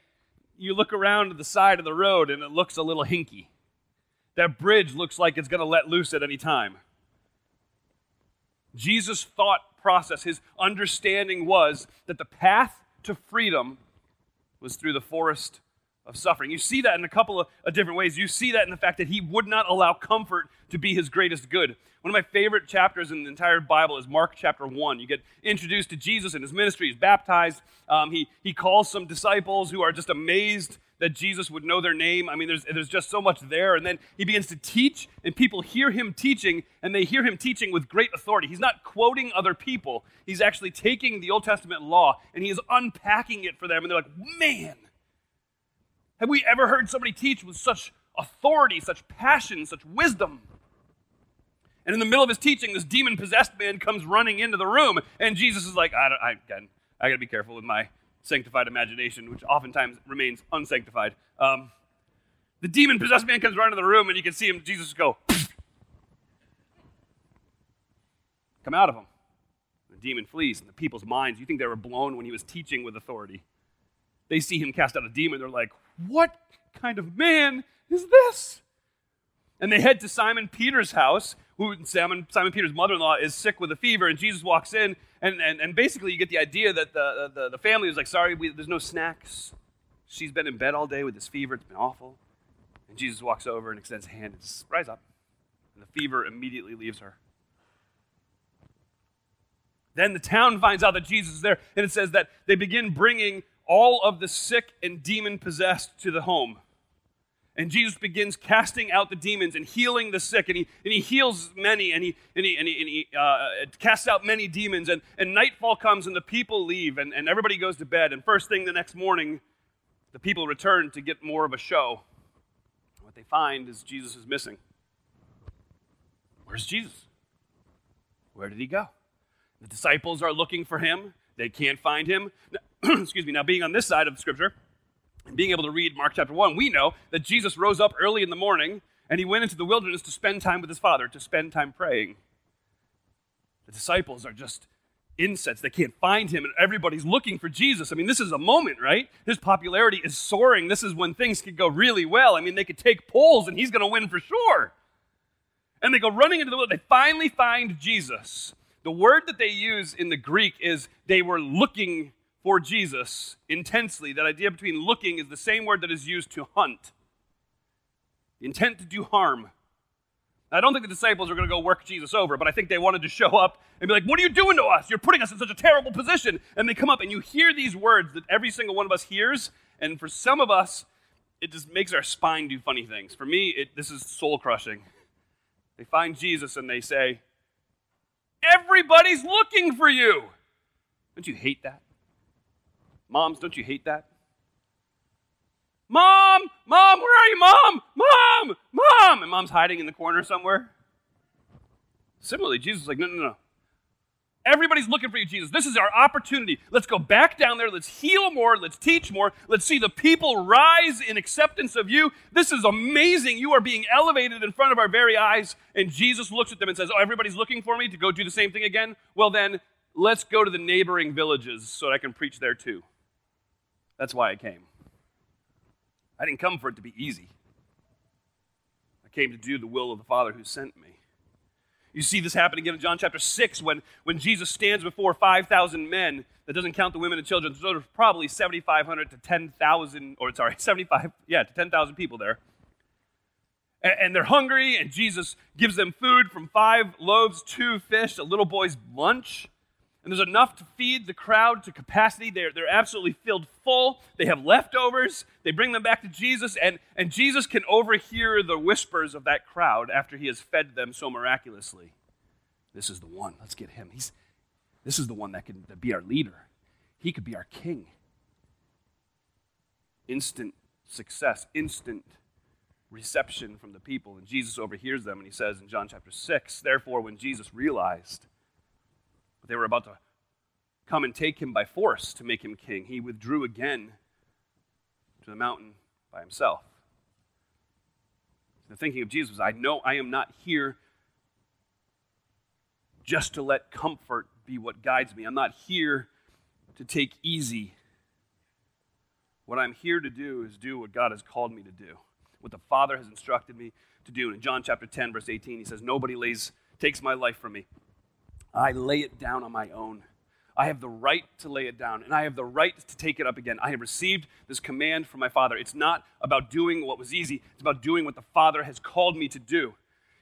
you 0.59 0.75
look 0.75 0.93
around 0.93 1.29
to 1.29 1.35
the 1.35 1.45
side 1.45 1.79
of 1.79 1.85
the 1.85 1.95
road 1.95 2.31
and 2.31 2.43
it 2.43 2.51
looks 2.51 2.77
a 2.77 2.83
little 2.83 3.05
hinky. 3.05 3.47
That 4.37 4.59
bridge 4.59 4.95
looks 4.95 5.19
like 5.19 5.37
it's 5.37 5.49
going 5.49 5.61
to 5.61 5.65
let 5.67 5.89
loose 5.89 6.15
at 6.15 6.23
any 6.23 6.37
time. 6.37 6.77
Jesus' 8.75 9.25
thought 9.25 9.61
process, 9.81 10.23
his 10.23 10.41
understanding 10.59 11.45
was 11.47 11.87
that 12.07 12.19
the 12.19 12.25
path 12.25 12.85
to 13.03 13.15
freedom 13.15 13.79
was 14.61 14.77
through 14.77 14.93
the 14.93 15.01
forest 15.01 15.61
of 16.07 16.17
suffering. 16.17 16.51
You 16.51 16.59
see 16.59 16.83
that 16.83 16.99
in 16.99 17.05
a 17.05 17.09
couple 17.09 17.41
of, 17.41 17.47
of, 17.65 17.75
different 17.75 17.97
ways. 17.97 18.19
You 18.19 18.27
see 18.27 18.53
that 18.53 18.65
in 18.65 18.71
the 18.71 18.77
fact 18.77 18.99
that 18.99 19.09
he 19.09 19.21
would 19.21 19.47
not 19.47 19.69
allow 19.69 19.93
comfort 19.93 20.49
to 20.71 20.79
be 20.79 20.95
his 20.95 21.09
greatest 21.09 21.49
good. 21.49 21.77
One 22.03 22.11
of 22.11 22.13
my 22.13 22.29
favorite 22.33 22.67
chapters 22.67 23.13
in 23.13 23.23
the 23.23 23.29
entire 23.29 23.61
Bible 23.61 23.97
is 23.99 24.09
Mark 24.09 24.35
chapter 24.35 24.67
1. 24.67 24.99
You 24.99 25.07
get 25.07 25.21
introduced 25.45 25.91
to 25.91 25.97
Jesus 25.97 26.35
and 26.35 26.43
his 26.43 26.53
ministry. 26.53 26.89
He's 26.89 26.97
baptized. 26.97 27.63
Um, 27.89 28.11
he, 28.11 28.27
he 28.43 28.53
calls 28.53 28.91
some 28.91 29.07
disciples 29.07 29.71
who 29.71 29.83
are 29.83 29.93
just 29.93 30.11
amazed 30.11 30.79
that 30.99 31.15
Jesus 31.15 31.51
would 31.51 31.65
know 31.65 31.81
their 31.81 31.95
name. 31.95 32.29
I 32.29 32.37
mean, 32.37 32.47
there's, 32.47 32.65
there's 32.65 32.89
just 32.89 33.11
so 33.11 33.21
much 33.21 33.41
there. 33.41 33.75
And 33.75 33.85
then 33.85 33.99
he 34.17 34.25
begins 34.25 34.47
to 34.47 34.57
teach, 34.57 35.09
and 35.25 35.35
people 35.35 35.61
hear 35.61 35.91
him 35.91 36.15
teaching, 36.15 36.63
and 36.81 36.95
they 36.95 37.03
hear 37.03 37.25
him 37.25 37.37
teaching 37.37 37.73
with 37.73 37.89
great 37.89 38.11
authority. 38.15 38.47
He's 38.47 38.61
not 38.61 38.85
quoting 38.85 39.33
other 39.35 39.53
people, 39.53 40.05
he's 40.27 40.41
actually 40.41 40.71
taking 40.71 41.21
the 41.21 41.31
Old 41.31 41.43
Testament 41.43 41.83
law 41.83 42.21
and 42.35 42.45
he 42.45 42.51
is 42.51 42.61
unpacking 42.71 43.45
it 43.45 43.59
for 43.59 43.67
them. 43.67 43.83
And 43.83 43.91
they're 43.91 43.99
like, 43.99 44.39
man, 44.39 44.77
have 46.23 46.31
we 46.31 46.45
ever 46.49 46.69
heard 46.69 46.89
somebody 46.89 47.11
teach 47.11 47.43
with 47.43 47.57
such 47.57 47.93
authority, 48.17 48.79
such 48.79 49.07
passion, 49.09 49.67
such 49.67 49.85
wisdom? 49.85 50.41
And 51.85 51.95
in 51.95 51.99
the 51.99 52.07
middle 52.07 52.23
of 52.23 52.29
his 52.29 52.39
teaching, 52.39 52.75
this 52.75 52.85
demon 52.85 53.17
possessed 53.17 53.59
man 53.59 53.81
comes 53.81 54.05
running 54.07 54.39
into 54.39 54.57
the 54.57 54.69
room, 54.69 55.01
and 55.19 55.35
Jesus 55.35 55.67
is 55.67 55.75
like, 55.75 55.93
I, 55.93 56.11
I, 56.23 56.29
I, 56.31 56.61
I 57.01 57.09
got 57.09 57.15
to 57.15 57.19
be 57.19 57.27
careful 57.27 57.57
with 57.57 57.65
my 57.65 57.89
sanctified 58.23 58.69
imagination, 58.69 59.33
which 59.33 59.43
oftentimes 59.43 59.97
remains 60.07 60.45
unsanctified. 60.53 61.17
Um, 61.41 61.73
the 62.61 62.69
demon 62.69 63.01
possessed 63.01 63.27
man 63.27 63.41
comes 63.41 63.57
running 63.57 63.73
into 63.73 63.83
the 63.83 63.89
room, 63.89 64.09
and 64.09 64.17
you 64.17 64.23
can 64.23 64.33
see 64.33 64.47
him, 64.47 64.63
Jesus 64.65 64.93
go, 64.93 65.17
come 68.65 68.75
out 68.75 68.89
of 68.89 68.95
him. 68.95 69.07
The 69.91 69.97
demon 69.97 70.27
flees, 70.27 70.61
and 70.61 70.69
the 70.69 70.73
people's 70.73 71.05
minds, 71.05 71.41
you 71.41 71.47
think 71.47 71.59
they 71.59 71.67
were 71.67 71.75
blown 71.75 72.17
when 72.17 72.25
he 72.25 72.31
was 72.31 72.45
teaching 72.45 72.85
with 72.85 72.95
authority. 72.95 73.43
They 74.29 74.39
see 74.39 74.61
him 74.61 74.73
cast 74.73 74.97
out 74.97 75.03
a 75.03 75.09
demon, 75.09 75.41
they're 75.41 75.49
like, 75.49 75.73
what 76.07 76.35
kind 76.75 76.99
of 76.99 77.17
man 77.17 77.65
is 77.91 78.07
this? 78.09 78.61
And 79.61 79.71
they 79.71 79.81
head 79.81 80.01
to 80.01 80.09
Simon 80.09 80.49
Peter's 80.49 80.93
house, 80.93 81.37
who 81.57 81.85
Simon, 81.85 82.27
Simon 82.31 82.53
Peter's 82.53 82.73
mother 82.73 82.95
in 82.95 83.01
law 83.01 83.15
is 83.15 83.35
sick 83.35 83.61
with 83.61 83.71
a 83.71 83.77
fever, 83.77 84.09
and 84.09 84.19
Jesus 84.19 84.43
walks 84.43 84.75
in, 84.75 84.97
and, 85.21 85.41
and, 85.41 85.61
and 85.61 85.77
basically 85.77 86.13
you 86.13 86.19
get 86.19 86.31
the 86.31 86.39
idea 86.39 86.73
that 86.73 86.93
the, 86.93 87.31
the, 87.33 87.49
the 87.51 87.59
family 87.59 87.89
is 87.89 87.97
like, 87.97 88.09
sorry, 88.09 88.35
we, 88.35 88.51
there's 88.51 88.69
no 88.69 88.79
snacks. 88.79 89.53
She's 90.07 90.33
been 90.33 90.47
in 90.47 90.57
bed 90.57 90.75
all 90.75 90.87
day 90.87 91.05
with 91.05 91.15
this 91.15 91.29
fever, 91.29 91.55
it's 91.55 91.65
been 91.65 91.77
awful. 91.77 92.17
And 92.89 92.99
Jesus 92.99 93.23
walks 93.23 93.47
over 93.47 93.71
and 93.71 93.79
extends 93.79 94.07
a 94.07 94.11
hand 94.11 94.35
and 94.35 94.43
says, 94.43 94.65
Rise 94.69 94.89
up. 94.89 95.01
And 95.75 95.83
the 95.83 95.89
fever 95.99 96.27
immediately 96.27 96.75
leaves 96.75 96.99
her. 96.99 97.15
Then 99.95 100.13
the 100.13 100.19
town 100.19 100.59
finds 100.59 100.83
out 100.83 100.95
that 100.95 101.05
Jesus 101.05 101.35
is 101.35 101.41
there, 101.43 101.59
and 101.77 101.85
it 101.85 101.93
says 101.93 102.11
that 102.13 102.29
they 102.47 102.55
begin 102.55 102.93
bringing 102.93 103.43
all 103.67 104.01
of 104.03 104.21
the 104.21 104.29
sick 104.29 104.73
and 104.83 105.03
demon 105.03 105.39
possessed 105.39 105.99
to 106.01 106.11
the 106.11 106.23
home. 106.23 106.59
And 107.55 107.71
Jesus 107.71 107.99
begins 107.99 108.35
casting 108.37 108.91
out 108.91 109.11
the 109.11 109.17
demons 109.17 109.55
and 109.55 109.67
healing 109.67 110.11
the 110.11 110.21
sick, 110.21 110.49
and 110.49 110.57
he, 110.57 110.69
and 110.85 110.93
he 110.93 111.01
heals 111.01 111.51
many, 111.55 111.93
and 111.93 112.03
he, 112.03 112.17
and 112.35 112.47
he, 112.47 112.57
and 112.57 112.67
he, 112.67 112.81
and 112.81 112.89
he 112.89 113.09
uh, 113.19 113.67
casts 113.79 114.09
out 114.09 114.25
many 114.25 114.49
demons. 114.49 114.89
And, 114.89 115.03
and 115.19 115.35
nightfall 115.35 115.77
comes, 115.77 116.07
and 116.07 116.17
the 116.17 116.23
people 116.23 116.65
leave, 116.65 116.97
and, 116.97 117.13
and 117.13 117.29
everybody 117.29 117.59
goes 117.59 117.77
to 117.77 117.85
bed. 117.85 118.13
And 118.13 118.25
first 118.25 118.49
thing 118.49 118.65
the 118.65 118.73
next 118.73 118.95
morning, 118.95 119.41
the 120.13 120.19
people 120.19 120.47
return 120.47 120.91
to 120.93 121.03
get 121.03 121.23
more 121.23 121.45
of 121.45 121.53
a 121.53 121.59
show. 121.59 122.01
What 123.03 123.15
they 123.15 123.23
find 123.23 123.69
is 123.69 123.83
Jesus 123.83 124.17
is 124.17 124.27
missing. 124.27 124.57
Where's 126.47 126.65
Jesus? 126.65 127.05
Where 128.33 128.49
did 128.49 128.59
he 128.59 128.67
go? 128.67 128.89
The 129.61 129.69
disciples 129.69 130.23
are 130.23 130.33
looking 130.33 130.65
for 130.65 130.79
him. 130.79 131.13
They 131.37 131.51
can't 131.51 131.79
find 131.79 132.09
him. 132.09 132.33
Excuse 133.03 133.27
me. 133.27 133.33
Now, 133.33 133.43
being 133.43 133.63
on 133.63 133.73
this 133.73 133.87
side 133.87 134.09
of 134.09 134.19
Scripture, 134.19 134.55
being 135.35 135.53
able 135.53 135.63
to 135.63 135.71
read 135.71 135.97
Mark 135.97 136.15
chapter 136.15 136.33
1, 136.33 136.57
we 136.57 136.69
know 136.69 136.95
that 137.11 137.21
Jesus 137.21 137.57
rose 137.57 137.81
up 137.81 137.95
early 138.01 138.23
in 138.23 138.31
the 138.31 138.37
morning 138.37 138.83
and 139.09 139.19
he 139.21 139.25
went 139.25 139.45
into 139.45 139.57
the 139.57 139.65
wilderness 139.65 140.03
to 140.03 140.11
spend 140.11 140.43
time 140.43 140.61
with 140.61 140.71
his 140.71 140.79
Father, 140.79 141.07
to 141.07 141.21
spend 141.21 141.53
time 141.53 141.73
praying. 141.73 142.17
The 143.67 143.73
disciples 143.73 144.27
are 144.27 144.33
just 144.33 144.67
insets. 145.19 145.61
They 145.61 145.71
can't 145.71 145.95
find 146.01 146.31
him, 146.31 146.45
and 146.45 146.55
everybody's 146.59 147.05
looking 147.05 147.39
for 147.39 147.49
Jesus. 147.49 147.93
I 147.93 147.95
mean, 147.95 148.07
this 148.07 148.21
is 148.21 148.33
a 148.33 148.39
moment, 148.39 148.79
right? 148.81 149.09
His 149.27 149.39
popularity 149.39 150.01
is 150.03 150.17
soaring. 150.17 150.69
This 150.69 150.83
is 150.83 150.95
when 150.95 151.15
things 151.15 151.43
could 151.43 151.57
go 151.57 151.69
really 151.69 152.05
well. 152.05 152.37
I 152.37 152.41
mean, 152.41 152.55
they 152.55 152.65
could 152.65 152.79
take 152.79 153.07
polls, 153.07 153.47
and 153.47 153.59
he's 153.59 153.71
going 153.71 153.81
to 153.81 153.87
win 153.87 154.09
for 154.09 154.19
sure. 154.19 154.73
And 155.81 155.93
they 155.93 155.99
go 155.99 156.11
running 156.11 156.41
into 156.41 156.51
the 156.51 156.57
wilderness. 156.57 156.81
They 156.81 156.89
finally 156.89 157.29
find 157.29 157.79
Jesus. 157.79 158.55
The 158.83 158.91
word 158.91 159.25
that 159.27 159.39
they 159.39 159.49
use 159.49 159.95
in 159.95 160.09
the 160.09 160.17
Greek 160.17 160.55
is 160.61 160.89
they 161.07 161.23
were 161.23 161.41
looking 161.41 162.13
for 162.43 162.61
Jesus 162.61 163.37
intensely. 163.49 164.13
That 164.13 164.27
idea 164.27 164.51
between 164.51 164.85
looking 164.85 165.19
is 165.19 165.29
the 165.29 165.37
same 165.37 165.65
word 165.65 165.81
that 165.83 165.91
is 165.91 166.07
used 166.07 166.31
to 166.33 166.49
hunt. 166.55 166.93
Intent 168.41 168.79
to 168.79 168.85
do 168.85 169.05
harm. 169.05 169.51
I 170.51 170.61
don't 170.61 170.75
think 170.75 170.85
the 170.85 170.89
disciples 170.89 171.31
are 171.31 171.35
going 171.35 171.49
to 171.49 171.53
go 171.53 171.61
work 171.61 171.85
Jesus 171.85 172.13
over, 172.13 172.37
but 172.37 172.47
I 172.47 172.51
think 172.51 172.69
they 172.69 172.77
wanted 172.77 173.03
to 173.03 173.09
show 173.09 173.29
up 173.29 173.63
and 173.81 173.89
be 173.89 173.95
like, 173.95 174.05
What 174.05 174.19
are 174.19 174.23
you 174.23 174.29
doing 174.29 174.57
to 174.59 174.65
us? 174.65 174.91
You're 174.91 174.99
putting 174.99 175.23
us 175.23 175.33
in 175.33 175.39
such 175.39 175.51
a 175.51 175.55
terrible 175.55 175.93
position. 175.93 176.41
And 176.57 176.69
they 176.69 176.75
come 176.75 176.91
up 176.91 177.01
and 177.01 177.11
you 177.11 177.21
hear 177.21 177.55
these 177.55 177.75
words 177.75 178.13
that 178.15 178.25
every 178.29 178.51
single 178.51 178.75
one 178.75 178.85
of 178.85 178.93
us 178.93 179.05
hears. 179.05 179.51
And 179.81 179.99
for 179.99 180.09
some 180.09 180.41
of 180.41 180.51
us, 180.51 180.85
it 181.41 181.51
just 181.51 181.73
makes 181.73 181.95
our 181.95 182.03
spine 182.03 182.49
do 182.49 182.59
funny 182.59 182.87
things. 182.87 183.15
For 183.15 183.25
me, 183.25 183.49
it, 183.51 183.75
this 183.75 183.91
is 183.91 184.05
soul 184.05 184.39
crushing. 184.39 184.83
They 185.79 185.85
find 185.85 186.17
Jesus 186.17 186.57
and 186.57 186.69
they 186.69 186.81
say, 186.81 187.21
Everybody's 188.43 189.25
looking 189.25 189.75
for 189.75 189.89
you. 189.89 190.25
Don't 191.17 191.27
you 191.27 191.35
hate 191.35 191.63
that? 191.63 191.81
Moms, 193.13 193.39
don't 193.39 193.57
you 193.57 193.63
hate 193.63 193.85
that? 193.85 194.07
Mom, 195.89 196.41
mom, 196.67 197.01
where 197.01 197.21
are 197.21 197.29
you, 197.29 197.39
mom? 197.39 197.83
Mom, 197.95 198.57
mom. 198.73 199.23
And 199.23 199.31
mom's 199.31 199.51
hiding 199.51 199.79
in 199.79 199.85
the 199.85 199.93
corner 199.93 200.25
somewhere. 200.25 200.71
Similarly, 202.21 202.59
Jesus 202.59 202.83
is 202.83 202.89
like, 202.89 202.99
no, 202.99 203.07
no, 203.07 203.23
no. 203.23 203.37
Everybody's 204.47 204.89
looking 204.89 205.11
for 205.11 205.19
you, 205.19 205.27
Jesus. 205.27 205.51
This 205.51 205.67
is 205.67 205.77
our 205.77 205.93
opportunity. 205.95 206.59
Let's 206.71 206.87
go 206.87 206.99
back 206.99 207.39
down 207.39 207.59
there. 207.59 207.71
Let's 207.71 208.01
heal 208.01 208.31
more. 208.31 208.57
Let's 208.57 208.79
teach 208.79 209.13
more. 209.13 209.33
Let's 209.47 209.67
see 209.67 209.79
the 209.79 209.91
people 209.91 210.47
rise 210.47 211.01
in 211.07 211.19
acceptance 211.19 211.77
of 211.77 211.91
you. 211.91 212.11
This 212.33 212.51
is 212.51 212.65
amazing. 212.65 213.37
You 213.39 213.53
are 213.53 213.61
being 213.61 213.85
elevated 213.95 214.43
in 214.43 214.53
front 214.53 214.73
of 214.73 214.79
our 214.79 214.89
very 214.89 215.17
eyes. 215.19 215.55
And 215.75 215.91
Jesus 215.91 216.33
looks 216.33 216.51
at 216.51 216.59
them 216.59 216.71
and 216.71 216.77
says, 216.77 216.91
Oh, 216.91 217.01
everybody's 217.01 217.37
looking 217.37 217.61
for 217.61 217.77
me 217.77 217.89
to 217.89 217.97
go 217.99 218.11
do 218.11 218.25
the 218.25 218.31
same 218.31 218.51
thing 218.51 218.65
again? 218.65 218.97
Well, 219.15 219.31
then, 219.31 219.61
let's 219.95 220.25
go 220.25 220.43
to 220.43 220.51
the 220.51 220.59
neighboring 220.59 221.13
villages 221.13 221.69
so 221.69 221.87
that 221.87 221.93
I 221.93 221.99
can 221.99 222.15
preach 222.15 222.41
there 222.41 222.55
too. 222.55 222.83
That's 224.03 224.17
why 224.17 224.33
I 224.33 224.35
came. 224.35 224.63
I 226.19 226.25
didn't 226.25 226.41
come 226.41 226.59
for 226.59 226.69
it 226.69 226.75
to 226.75 226.83
be 226.83 226.93
easy. 226.97 227.29
I 229.07 229.09
came 229.11 229.31
to 229.31 229.37
do 229.37 229.59
the 229.59 229.67
will 229.69 229.93
of 229.93 229.99
the 230.01 230.05
Father 230.05 230.33
who 230.33 230.43
sent 230.43 230.77
me. 230.77 230.99
You 231.93 232.03
see 232.03 232.19
this 232.19 232.35
happen 232.35 232.59
again 232.59 232.75
in 232.75 232.81
John 232.81 232.99
chapter 232.99 233.21
6 233.21 233.63
when, 233.63 233.81
when 234.03 234.19
Jesus 234.19 234.51
stands 234.51 234.83
before 234.83 235.15
5,000 235.15 235.89
men. 235.89 236.25
That 236.47 236.55
doesn't 236.55 236.73
count 236.73 236.95
the 236.95 236.99
women 236.99 237.17
and 237.17 237.25
children. 237.25 237.55
So 237.55 237.69
there's 237.69 237.85
probably 237.95 238.27
7,500 238.27 239.09
to 239.11 239.19
10,000, 239.19 240.17
or 240.19 240.35
sorry, 240.35 240.57
75, 240.59 241.13
yeah, 241.29 241.45
to 241.45 241.55
10,000 241.55 241.95
people 241.95 242.19
there. 242.19 242.41
And, 243.85 243.93
and 244.01 244.17
they're 244.17 244.25
hungry, 244.25 244.77
and 244.77 244.91
Jesus 244.91 245.37
gives 245.57 245.77
them 245.77 245.95
food 246.01 246.33
from 246.33 246.49
five 246.49 246.87
loaves, 246.99 247.45
two 247.45 247.79
fish, 247.79 248.19
a 248.19 248.25
little 248.25 248.47
boy's 248.47 248.77
lunch 248.93 249.49
and 250.05 250.11
there's 250.11 250.27
enough 250.27 250.57
to 250.57 250.67
feed 250.77 251.07
the 251.07 251.15
crowd 251.15 251.63
to 251.65 251.73
capacity. 251.73 252.31
They're, 252.31 252.53
they're 252.53 252.69
absolutely 252.69 253.13
filled 253.13 253.47
full. 253.63 254.01
They 254.17 254.27
have 254.27 254.45
leftovers. 254.45 255.25
They 255.45 255.53
bring 255.53 255.73
them 255.73 255.83
back 255.83 256.03
to 256.03 256.09
Jesus, 256.09 256.57
and, 256.61 256.81
and 256.97 257.11
Jesus 257.11 257.47
can 257.47 257.63
overhear 257.69 258.43
the 258.43 258.59
whispers 258.59 259.15
of 259.15 259.25
that 259.25 259.47
crowd 259.47 259.91
after 259.91 260.17
he 260.17 260.27
has 260.27 260.41
fed 260.41 260.75
them 260.75 260.93
so 260.93 261.09
miraculously. 261.09 261.93
This 262.75 262.91
is 262.91 262.99
the 262.99 263.07
one. 263.07 263.35
Let's 263.41 263.55
get 263.55 263.71
him. 263.71 263.91
He's, 263.93 264.11
this 264.85 264.99
is 264.99 265.07
the 265.07 265.15
one 265.15 265.33
that 265.33 265.47
can 265.47 265.65
be 265.81 265.95
our 265.95 266.03
leader. 266.03 266.47
He 266.99 267.13
could 267.13 267.25
be 267.25 267.37
our 267.37 267.47
king. 267.51 267.87
Instant 270.09 270.55
success, 270.89 271.47
instant 271.55 272.05
reception 272.91 273.57
from 273.57 273.73
the 273.73 273.81
people. 273.81 274.17
And 274.17 274.27
Jesus 274.27 274.59
overhears 274.59 275.05
them, 275.05 275.19
and 275.19 275.27
he 275.27 275.33
says 275.33 275.61
in 275.61 275.69
John 275.69 275.87
chapter 275.87 276.11
6 276.11 276.61
Therefore, 276.61 277.01
when 277.01 277.17
Jesus 277.17 277.55
realized 277.55 278.27
they 279.53 279.57
were 279.57 279.65
about 279.67 279.85
to 279.85 279.99
come 280.87 281.05
and 281.05 281.15
take 281.15 281.43
him 281.43 281.53
by 281.53 281.67
force 281.67 282.15
to 282.15 282.25
make 282.25 282.43
him 282.43 282.55
king. 282.55 282.87
He 282.87 283.01
withdrew 283.01 283.45
again 283.45 283.93
to 285.23 285.29
the 285.29 285.37
mountain 285.37 285.75
by 286.11 286.21
himself. 286.21 286.63
The 288.71 288.77
thinking 288.77 289.03
of 289.03 289.11
Jesus 289.11 289.33
was 289.33 289.41
I 289.41 289.51
know 289.51 289.81
I 289.85 289.97
am 289.97 290.09
not 290.09 290.33
here 290.43 290.79
just 293.05 293.35
to 293.35 293.43
let 293.43 293.71
comfort 293.71 294.27
be 294.47 294.57
what 294.57 294.81
guides 294.81 295.15
me. 295.15 295.25
I'm 295.25 295.35
not 295.35 295.53
here 295.67 296.09
to 296.77 296.85
take 296.87 297.13
easy. 297.23 297.75
What 299.45 299.59
I'm 299.59 299.75
here 299.75 300.01
to 300.01 300.09
do 300.09 300.45
is 300.45 300.57
do 300.57 300.79
what 300.79 300.93
God 300.93 301.11
has 301.13 301.21
called 301.21 301.53
me 301.53 301.61
to 301.61 301.71
do, 301.71 301.99
what 302.41 302.53
the 302.53 302.61
Father 302.71 302.97
has 302.97 303.07
instructed 303.07 303.59
me 303.59 303.75
to 304.07 304.13
do. 304.13 304.29
And 304.29 304.37
in 304.37 304.41
John 304.41 304.63
chapter 304.63 304.87
10, 304.87 305.13
verse 305.13 305.29
18, 305.29 305.59
he 305.59 305.65
says, 305.67 305.83
Nobody 305.83 306.17
lays, 306.17 306.53
takes 306.81 307.03
my 307.03 307.13
life 307.13 307.37
from 307.37 307.53
me. 307.53 307.67
I 308.55 308.73
lay 308.73 309.01
it 309.01 309.19
down 309.19 309.43
on 309.43 309.53
my 309.53 309.71
own. 309.71 310.03
I 310.57 310.67
have 310.67 310.81
the 310.81 310.89
right 310.89 311.25
to 311.39 311.49
lay 311.49 311.67
it 311.67 311.79
down, 311.79 312.03
and 312.03 312.13
I 312.13 312.25
have 312.25 312.37
the 312.37 312.45
right 312.45 312.75
to 312.87 312.97
take 312.97 313.19
it 313.19 313.27
up 313.27 313.39
again. 313.39 313.59
I 313.63 313.71
have 313.71 313.81
received 313.81 314.27
this 314.49 314.61
command 314.61 315.07
from 315.07 315.21
my 315.21 315.31
Father. 315.31 315.57
It's 315.57 315.75
not 315.75 316.05
about 316.21 316.51
doing 316.51 316.87
what 316.87 316.99
was 316.99 317.15
easy, 317.15 317.43
it's 317.53 317.63
about 317.63 317.83
doing 317.83 318.05
what 318.05 318.15
the 318.15 318.25
Father 318.35 318.65
has 318.65 318.79
called 318.79 319.17
me 319.17 319.29
to 319.29 319.39
do. 319.39 319.75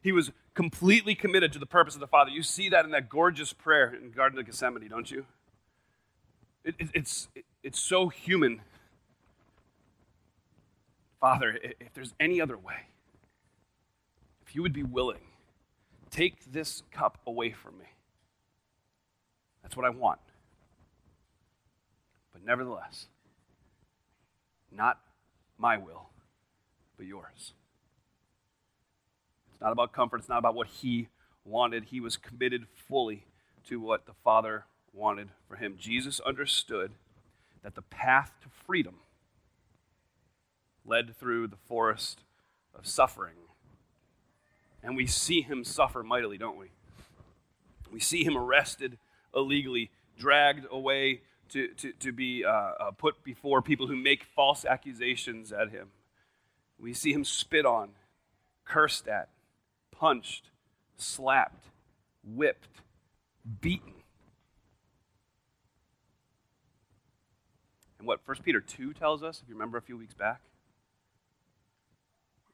He 0.02 0.12
was 0.12 0.30
completely 0.54 1.14
committed 1.14 1.52
to 1.52 1.58
the 1.58 1.66
purpose 1.66 1.94
of 1.94 2.00
the 2.00 2.06
Father. 2.06 2.30
You 2.30 2.42
see 2.42 2.68
that 2.68 2.84
in 2.84 2.92
that 2.92 3.08
gorgeous 3.08 3.52
prayer 3.52 3.92
in 3.92 4.12
Garden 4.12 4.38
of 4.38 4.46
Gethsemane, 4.46 4.88
don't 4.88 5.10
you? 5.10 5.26
It, 6.64 6.74
it, 6.78 6.88
it's, 6.94 7.28
it, 7.34 7.44
it's 7.62 7.80
so 7.80 8.08
human. 8.08 8.62
Father, 11.20 11.58
if 11.80 11.92
there's 11.92 12.14
any 12.18 12.40
other 12.40 12.56
way, 12.56 12.86
if 14.46 14.54
you 14.54 14.62
would 14.62 14.72
be 14.72 14.82
willing, 14.82 15.20
take 16.10 16.52
this 16.52 16.82
cup 16.90 17.18
away 17.26 17.52
from 17.52 17.78
me. 17.78 17.84
That's 19.70 19.76
what 19.76 19.86
I 19.86 19.90
want. 19.90 20.18
But 22.32 22.44
nevertheless, 22.44 23.06
not 24.72 24.98
my 25.56 25.76
will, 25.76 26.08
but 26.96 27.06
yours. 27.06 27.52
It's 29.52 29.60
not 29.60 29.70
about 29.70 29.92
comfort, 29.92 30.16
it's 30.16 30.28
not 30.28 30.38
about 30.38 30.56
what 30.56 30.66
he 30.66 31.06
wanted. 31.44 31.84
He 31.84 32.00
was 32.00 32.16
committed 32.16 32.66
fully 32.88 33.26
to 33.68 33.78
what 33.78 34.06
the 34.06 34.12
Father 34.24 34.64
wanted 34.92 35.28
for 35.46 35.54
him. 35.54 35.76
Jesus 35.78 36.18
understood 36.18 36.90
that 37.62 37.76
the 37.76 37.82
path 37.82 38.32
to 38.42 38.48
freedom 38.66 38.96
led 40.84 41.16
through 41.16 41.46
the 41.46 41.58
forest 41.68 42.22
of 42.76 42.88
suffering. 42.88 43.36
And 44.82 44.96
we 44.96 45.06
see 45.06 45.42
him 45.42 45.62
suffer 45.62 46.02
mightily, 46.02 46.38
don't 46.38 46.58
we? 46.58 46.70
We 47.92 48.00
see 48.00 48.24
him 48.24 48.36
arrested 48.36 48.98
illegally, 49.34 49.90
dragged 50.18 50.66
away 50.70 51.22
to, 51.50 51.68
to, 51.68 51.92
to 51.92 52.12
be 52.12 52.44
uh, 52.44 52.50
uh, 52.50 52.90
put 52.92 53.22
before 53.24 53.62
people 53.62 53.86
who 53.86 53.96
make 53.96 54.24
false 54.24 54.64
accusations 54.64 55.52
at 55.52 55.70
him. 55.70 55.88
We 56.78 56.94
see 56.94 57.12
him 57.12 57.24
spit 57.24 57.66
on, 57.66 57.90
cursed 58.64 59.08
at, 59.08 59.28
punched, 59.90 60.50
slapped, 60.96 61.66
whipped, 62.24 62.80
beaten. 63.60 63.92
And 67.98 68.06
what 68.06 68.20
1 68.24 68.38
Peter 68.42 68.60
2 68.60 68.94
tells 68.94 69.22
us, 69.22 69.42
if 69.42 69.48
you 69.48 69.54
remember 69.54 69.76
a 69.76 69.82
few 69.82 69.98
weeks 69.98 70.14
back, 70.14 70.40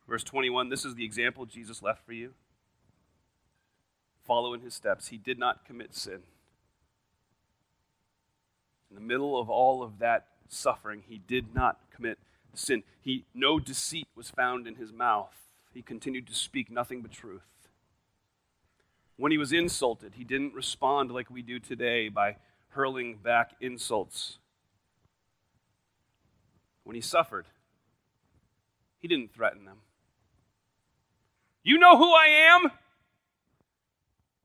verse 0.08 0.24
21 0.24 0.70
this 0.70 0.84
is 0.84 0.94
the 0.94 1.04
example 1.04 1.46
Jesus 1.46 1.82
left 1.82 2.04
for 2.04 2.12
you. 2.12 2.34
Follow 4.24 4.54
in 4.54 4.60
his 4.60 4.74
steps. 4.74 5.08
He 5.08 5.18
did 5.18 5.38
not 5.38 5.64
commit 5.64 5.94
sin. 5.94 6.22
In 8.96 9.02
the 9.02 9.06
middle 9.06 9.38
of 9.38 9.50
all 9.50 9.82
of 9.82 9.98
that 9.98 10.26
suffering, 10.48 11.02
he 11.06 11.18
did 11.18 11.54
not 11.54 11.78
commit 11.94 12.18
sin. 12.54 12.82
He, 13.02 13.26
no 13.34 13.58
deceit 13.58 14.08
was 14.16 14.30
found 14.30 14.66
in 14.66 14.76
his 14.76 14.90
mouth. 14.90 15.34
He 15.74 15.82
continued 15.82 16.26
to 16.28 16.34
speak 16.34 16.70
nothing 16.70 17.02
but 17.02 17.12
truth. 17.12 17.42
When 19.18 19.32
he 19.32 19.38
was 19.38 19.52
insulted, 19.52 20.14
he 20.14 20.24
didn't 20.24 20.54
respond 20.54 21.12
like 21.12 21.30
we 21.30 21.42
do 21.42 21.58
today 21.58 22.08
by 22.08 22.36
hurling 22.70 23.16
back 23.22 23.52
insults. 23.60 24.38
When 26.82 26.94
he 26.94 27.02
suffered, 27.02 27.44
he 28.98 29.08
didn't 29.08 29.34
threaten 29.34 29.66
them. 29.66 29.78
You 31.62 31.76
know 31.78 31.98
who 31.98 32.10
I 32.14 32.28
am? 32.54 32.70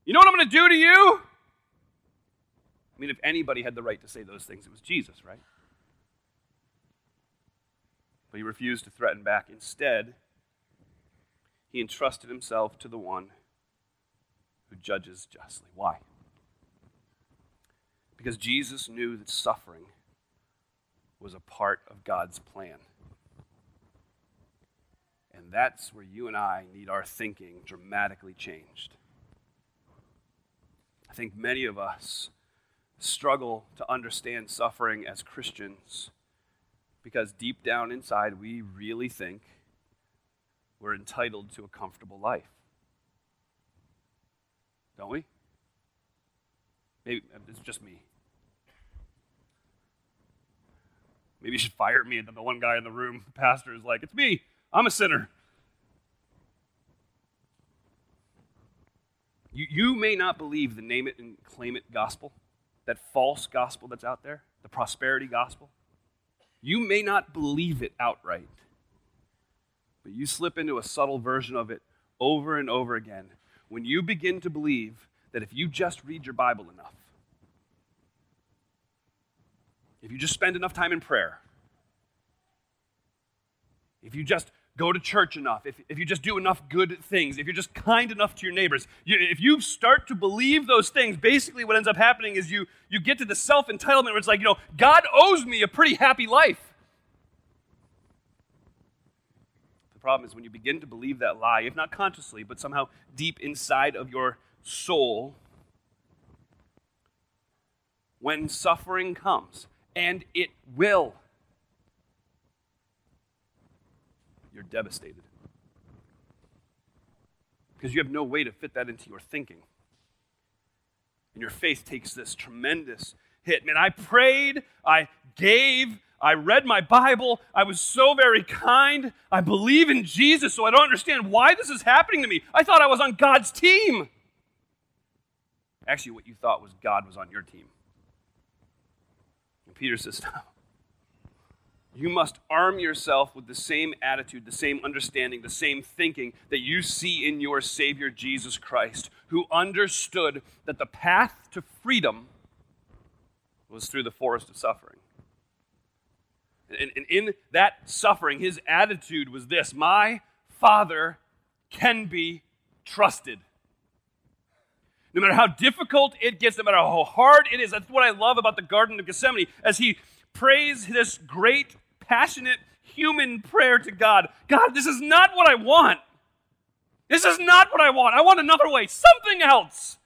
You 0.04 0.12
know 0.12 0.18
what 0.18 0.28
I'm 0.28 0.34
going 0.34 0.50
to 0.50 0.56
do 0.56 0.68
to 0.68 0.74
you? 0.74 1.20
Mean, 3.02 3.10
if 3.10 3.18
anybody 3.24 3.62
had 3.62 3.74
the 3.74 3.82
right 3.82 4.00
to 4.00 4.08
say 4.08 4.22
those 4.22 4.44
things, 4.44 4.64
it 4.64 4.70
was 4.70 4.80
Jesus, 4.80 5.24
right? 5.24 5.40
But 8.30 8.38
he 8.38 8.44
refused 8.44 8.84
to 8.84 8.90
threaten 8.90 9.22
back. 9.24 9.48
Instead, 9.52 10.14
he 11.70 11.80
entrusted 11.80 12.30
himself 12.30 12.78
to 12.78 12.88
the 12.88 12.98
one 12.98 13.32
who 14.70 14.76
judges 14.76 15.26
justly. 15.26 15.68
Why? 15.74 15.98
Because 18.16 18.36
Jesus 18.36 18.88
knew 18.88 19.16
that 19.16 19.28
suffering 19.28 19.86
was 21.18 21.34
a 21.34 21.40
part 21.40 21.80
of 21.90 22.04
God's 22.04 22.38
plan. 22.38 22.76
And 25.34 25.46
that's 25.50 25.92
where 25.92 26.04
you 26.04 26.28
and 26.28 26.36
I 26.36 26.66
need 26.72 26.88
our 26.88 27.04
thinking 27.04 27.62
dramatically 27.64 28.34
changed. 28.34 28.94
I 31.10 31.14
think 31.14 31.36
many 31.36 31.64
of 31.64 31.78
us 31.78 32.30
struggle 33.02 33.64
to 33.76 33.90
understand 33.90 34.48
suffering 34.48 35.06
as 35.06 35.22
Christians 35.22 36.10
because 37.02 37.32
deep 37.32 37.62
down 37.62 37.90
inside 37.90 38.40
we 38.40 38.62
really 38.62 39.08
think 39.08 39.42
we're 40.80 40.94
entitled 40.94 41.52
to 41.54 41.64
a 41.64 41.68
comfortable 41.68 42.18
life. 42.18 42.50
Don't 44.96 45.10
we? 45.10 45.24
Maybe 47.04 47.22
it's 47.48 47.60
just 47.60 47.82
me. 47.82 48.02
Maybe 51.40 51.54
you 51.54 51.58
should 51.58 51.72
fire 51.72 52.04
me. 52.04 52.18
And 52.18 52.28
then 52.28 52.36
the 52.36 52.42
one 52.42 52.60
guy 52.60 52.76
in 52.76 52.84
the 52.84 52.90
room, 52.90 53.22
the 53.24 53.32
pastor, 53.32 53.74
is 53.74 53.82
like, 53.82 54.02
It's 54.02 54.14
me. 54.14 54.42
I'm 54.72 54.86
a 54.86 54.90
sinner. 54.90 55.28
You, 59.52 59.66
you 59.68 59.94
may 59.96 60.14
not 60.14 60.38
believe 60.38 60.76
the 60.76 60.82
name 60.82 61.08
it 61.08 61.18
and 61.18 61.36
claim 61.44 61.76
it 61.76 61.92
gospel 61.92 62.32
that 62.86 62.98
false 63.12 63.46
gospel 63.46 63.88
that's 63.88 64.04
out 64.04 64.22
there, 64.22 64.42
the 64.62 64.68
prosperity 64.68 65.26
gospel. 65.26 65.70
You 66.60 66.80
may 66.80 67.02
not 67.02 67.32
believe 67.32 67.82
it 67.82 67.92
outright, 67.98 68.48
but 70.02 70.12
you 70.12 70.26
slip 70.26 70.58
into 70.58 70.78
a 70.78 70.82
subtle 70.82 71.18
version 71.18 71.56
of 71.56 71.70
it 71.70 71.82
over 72.20 72.56
and 72.56 72.70
over 72.70 72.94
again 72.94 73.26
when 73.68 73.84
you 73.84 74.02
begin 74.02 74.40
to 74.40 74.50
believe 74.50 75.08
that 75.32 75.42
if 75.42 75.52
you 75.52 75.66
just 75.66 76.04
read 76.04 76.26
your 76.26 76.34
Bible 76.34 76.66
enough, 76.70 76.94
if 80.02 80.12
you 80.12 80.18
just 80.18 80.34
spend 80.34 80.56
enough 80.56 80.72
time 80.72 80.92
in 80.92 81.00
prayer, 81.00 81.38
if 84.02 84.14
you 84.14 84.24
just 84.24 84.50
go 84.76 84.92
to 84.92 84.98
church 84.98 85.36
enough, 85.36 85.66
if, 85.66 85.80
if 85.88 85.98
you 85.98 86.04
just 86.04 86.22
do 86.22 86.38
enough 86.38 86.62
good 86.68 86.98
things, 87.04 87.38
if 87.38 87.46
you're 87.46 87.54
just 87.54 87.74
kind 87.74 88.10
enough 88.10 88.34
to 88.36 88.46
your 88.46 88.54
neighbors, 88.54 88.88
you, 89.04 89.16
if 89.20 89.40
you 89.40 89.60
start 89.60 90.06
to 90.08 90.14
believe 90.14 90.66
those 90.66 90.88
things, 90.88 91.16
basically 91.16 91.64
what 91.64 91.76
ends 91.76 91.88
up 91.88 91.96
happening 91.96 92.36
is 92.36 92.50
you, 92.50 92.66
you 92.88 92.98
get 92.98 93.18
to 93.18 93.24
the 93.24 93.34
self 93.34 93.68
entitlement 93.68 94.06
where 94.06 94.18
it's 94.18 94.28
like, 94.28 94.40
you 94.40 94.44
know, 94.44 94.56
God 94.76 95.04
owes 95.14 95.44
me 95.44 95.62
a 95.62 95.68
pretty 95.68 95.94
happy 95.94 96.26
life. 96.26 96.72
The 99.92 100.00
problem 100.00 100.26
is 100.26 100.34
when 100.34 100.42
you 100.42 100.50
begin 100.50 100.80
to 100.80 100.86
believe 100.86 101.18
that 101.18 101.38
lie, 101.38 101.60
if 101.60 101.76
not 101.76 101.90
consciously, 101.90 102.42
but 102.42 102.58
somehow 102.58 102.88
deep 103.14 103.38
inside 103.40 103.94
of 103.94 104.08
your 104.08 104.38
soul, 104.62 105.34
when 108.20 108.48
suffering 108.48 109.14
comes, 109.14 109.66
and 109.94 110.24
it 110.34 110.48
will 110.74 111.14
you're 114.54 114.62
devastated. 114.64 115.22
Because 117.76 117.94
you 117.94 118.02
have 118.02 118.12
no 118.12 118.22
way 118.22 118.44
to 118.44 118.52
fit 118.52 118.74
that 118.74 118.88
into 118.88 119.10
your 119.10 119.20
thinking. 119.20 119.58
And 121.34 121.40
your 121.40 121.50
faith 121.50 121.84
takes 121.84 122.14
this 122.14 122.34
tremendous 122.34 123.14
hit. 123.42 123.66
Man, 123.66 123.76
I 123.76 123.90
prayed, 123.90 124.62
I 124.86 125.08
gave, 125.34 125.98
I 126.20 126.34
read 126.34 126.64
my 126.64 126.80
Bible, 126.80 127.40
I 127.54 127.64
was 127.64 127.80
so 127.80 128.14
very 128.14 128.44
kind. 128.44 129.12
I 129.30 129.40
believe 129.40 129.90
in 129.90 130.04
Jesus, 130.04 130.54
so 130.54 130.64
I 130.64 130.70
don't 130.70 130.82
understand 130.82 131.30
why 131.30 131.54
this 131.54 131.70
is 131.70 131.82
happening 131.82 132.22
to 132.22 132.28
me. 132.28 132.42
I 132.54 132.62
thought 132.62 132.80
I 132.80 132.86
was 132.86 133.00
on 133.00 133.12
God's 133.12 133.50
team. 133.50 134.08
Actually, 135.88 136.12
what 136.12 136.26
you 136.28 136.34
thought 136.40 136.62
was 136.62 136.72
God 136.82 137.06
was 137.06 137.16
on 137.16 137.30
your 137.30 137.42
team. 137.42 137.64
And 139.66 139.74
Peter 139.74 139.96
says, 139.96 140.22
No 140.24 140.30
you 141.94 142.08
must 142.08 142.38
arm 142.48 142.78
yourself 142.78 143.36
with 143.36 143.46
the 143.46 143.54
same 143.54 143.94
attitude, 144.00 144.46
the 144.46 144.52
same 144.52 144.80
understanding, 144.82 145.42
the 145.42 145.50
same 145.50 145.82
thinking 145.82 146.32
that 146.48 146.60
you 146.60 146.80
see 146.80 147.26
in 147.26 147.40
your 147.40 147.60
Savior 147.60 148.08
Jesus 148.08 148.56
Christ, 148.56 149.10
who 149.26 149.44
understood 149.52 150.42
that 150.64 150.78
the 150.78 150.86
path 150.86 151.48
to 151.52 151.62
freedom 151.82 152.28
was 153.68 153.88
through 153.88 154.04
the 154.04 154.10
forest 154.10 154.48
of 154.48 154.56
suffering. 154.56 154.98
And, 156.70 156.90
and 156.96 157.04
in 157.10 157.34
that 157.52 157.90
suffering, 157.90 158.40
his 158.40 158.58
attitude 158.66 159.28
was 159.28 159.48
this 159.48 159.74
My 159.74 160.20
Father 160.48 161.18
can 161.70 162.06
be 162.06 162.42
trusted. 162.86 163.40
No 165.14 165.20
matter 165.20 165.34
how 165.34 165.46
difficult 165.46 166.14
it 166.22 166.40
gets, 166.40 166.56
no 166.56 166.64
matter 166.64 166.78
how 166.78 167.04
hard 167.04 167.46
it 167.52 167.60
is, 167.60 167.72
that's 167.72 167.90
what 167.90 168.02
I 168.02 168.10
love 168.10 168.38
about 168.38 168.56
the 168.56 168.62
Garden 168.62 168.98
of 168.98 169.04
Gethsemane 169.04 169.46
as 169.62 169.76
he 169.76 169.98
prays 170.32 170.86
this 170.86 171.18
great 171.18 171.76
passionate 172.12 172.58
human 172.82 173.40
prayer 173.40 173.78
to 173.78 173.90
God 173.90 174.28
God, 174.46 174.74
this 174.74 174.84
is 174.84 175.00
not 175.00 175.30
what 175.34 175.48
I 175.48 175.54
want. 175.54 175.98
This 177.08 177.24
is 177.24 177.38
not 177.38 177.68
what 177.72 177.80
I 177.80 177.88
want. 177.88 178.14
I 178.14 178.20
want 178.20 178.38
another 178.38 178.68
way, 178.68 178.86
something 178.86 179.42
else. 179.42 179.96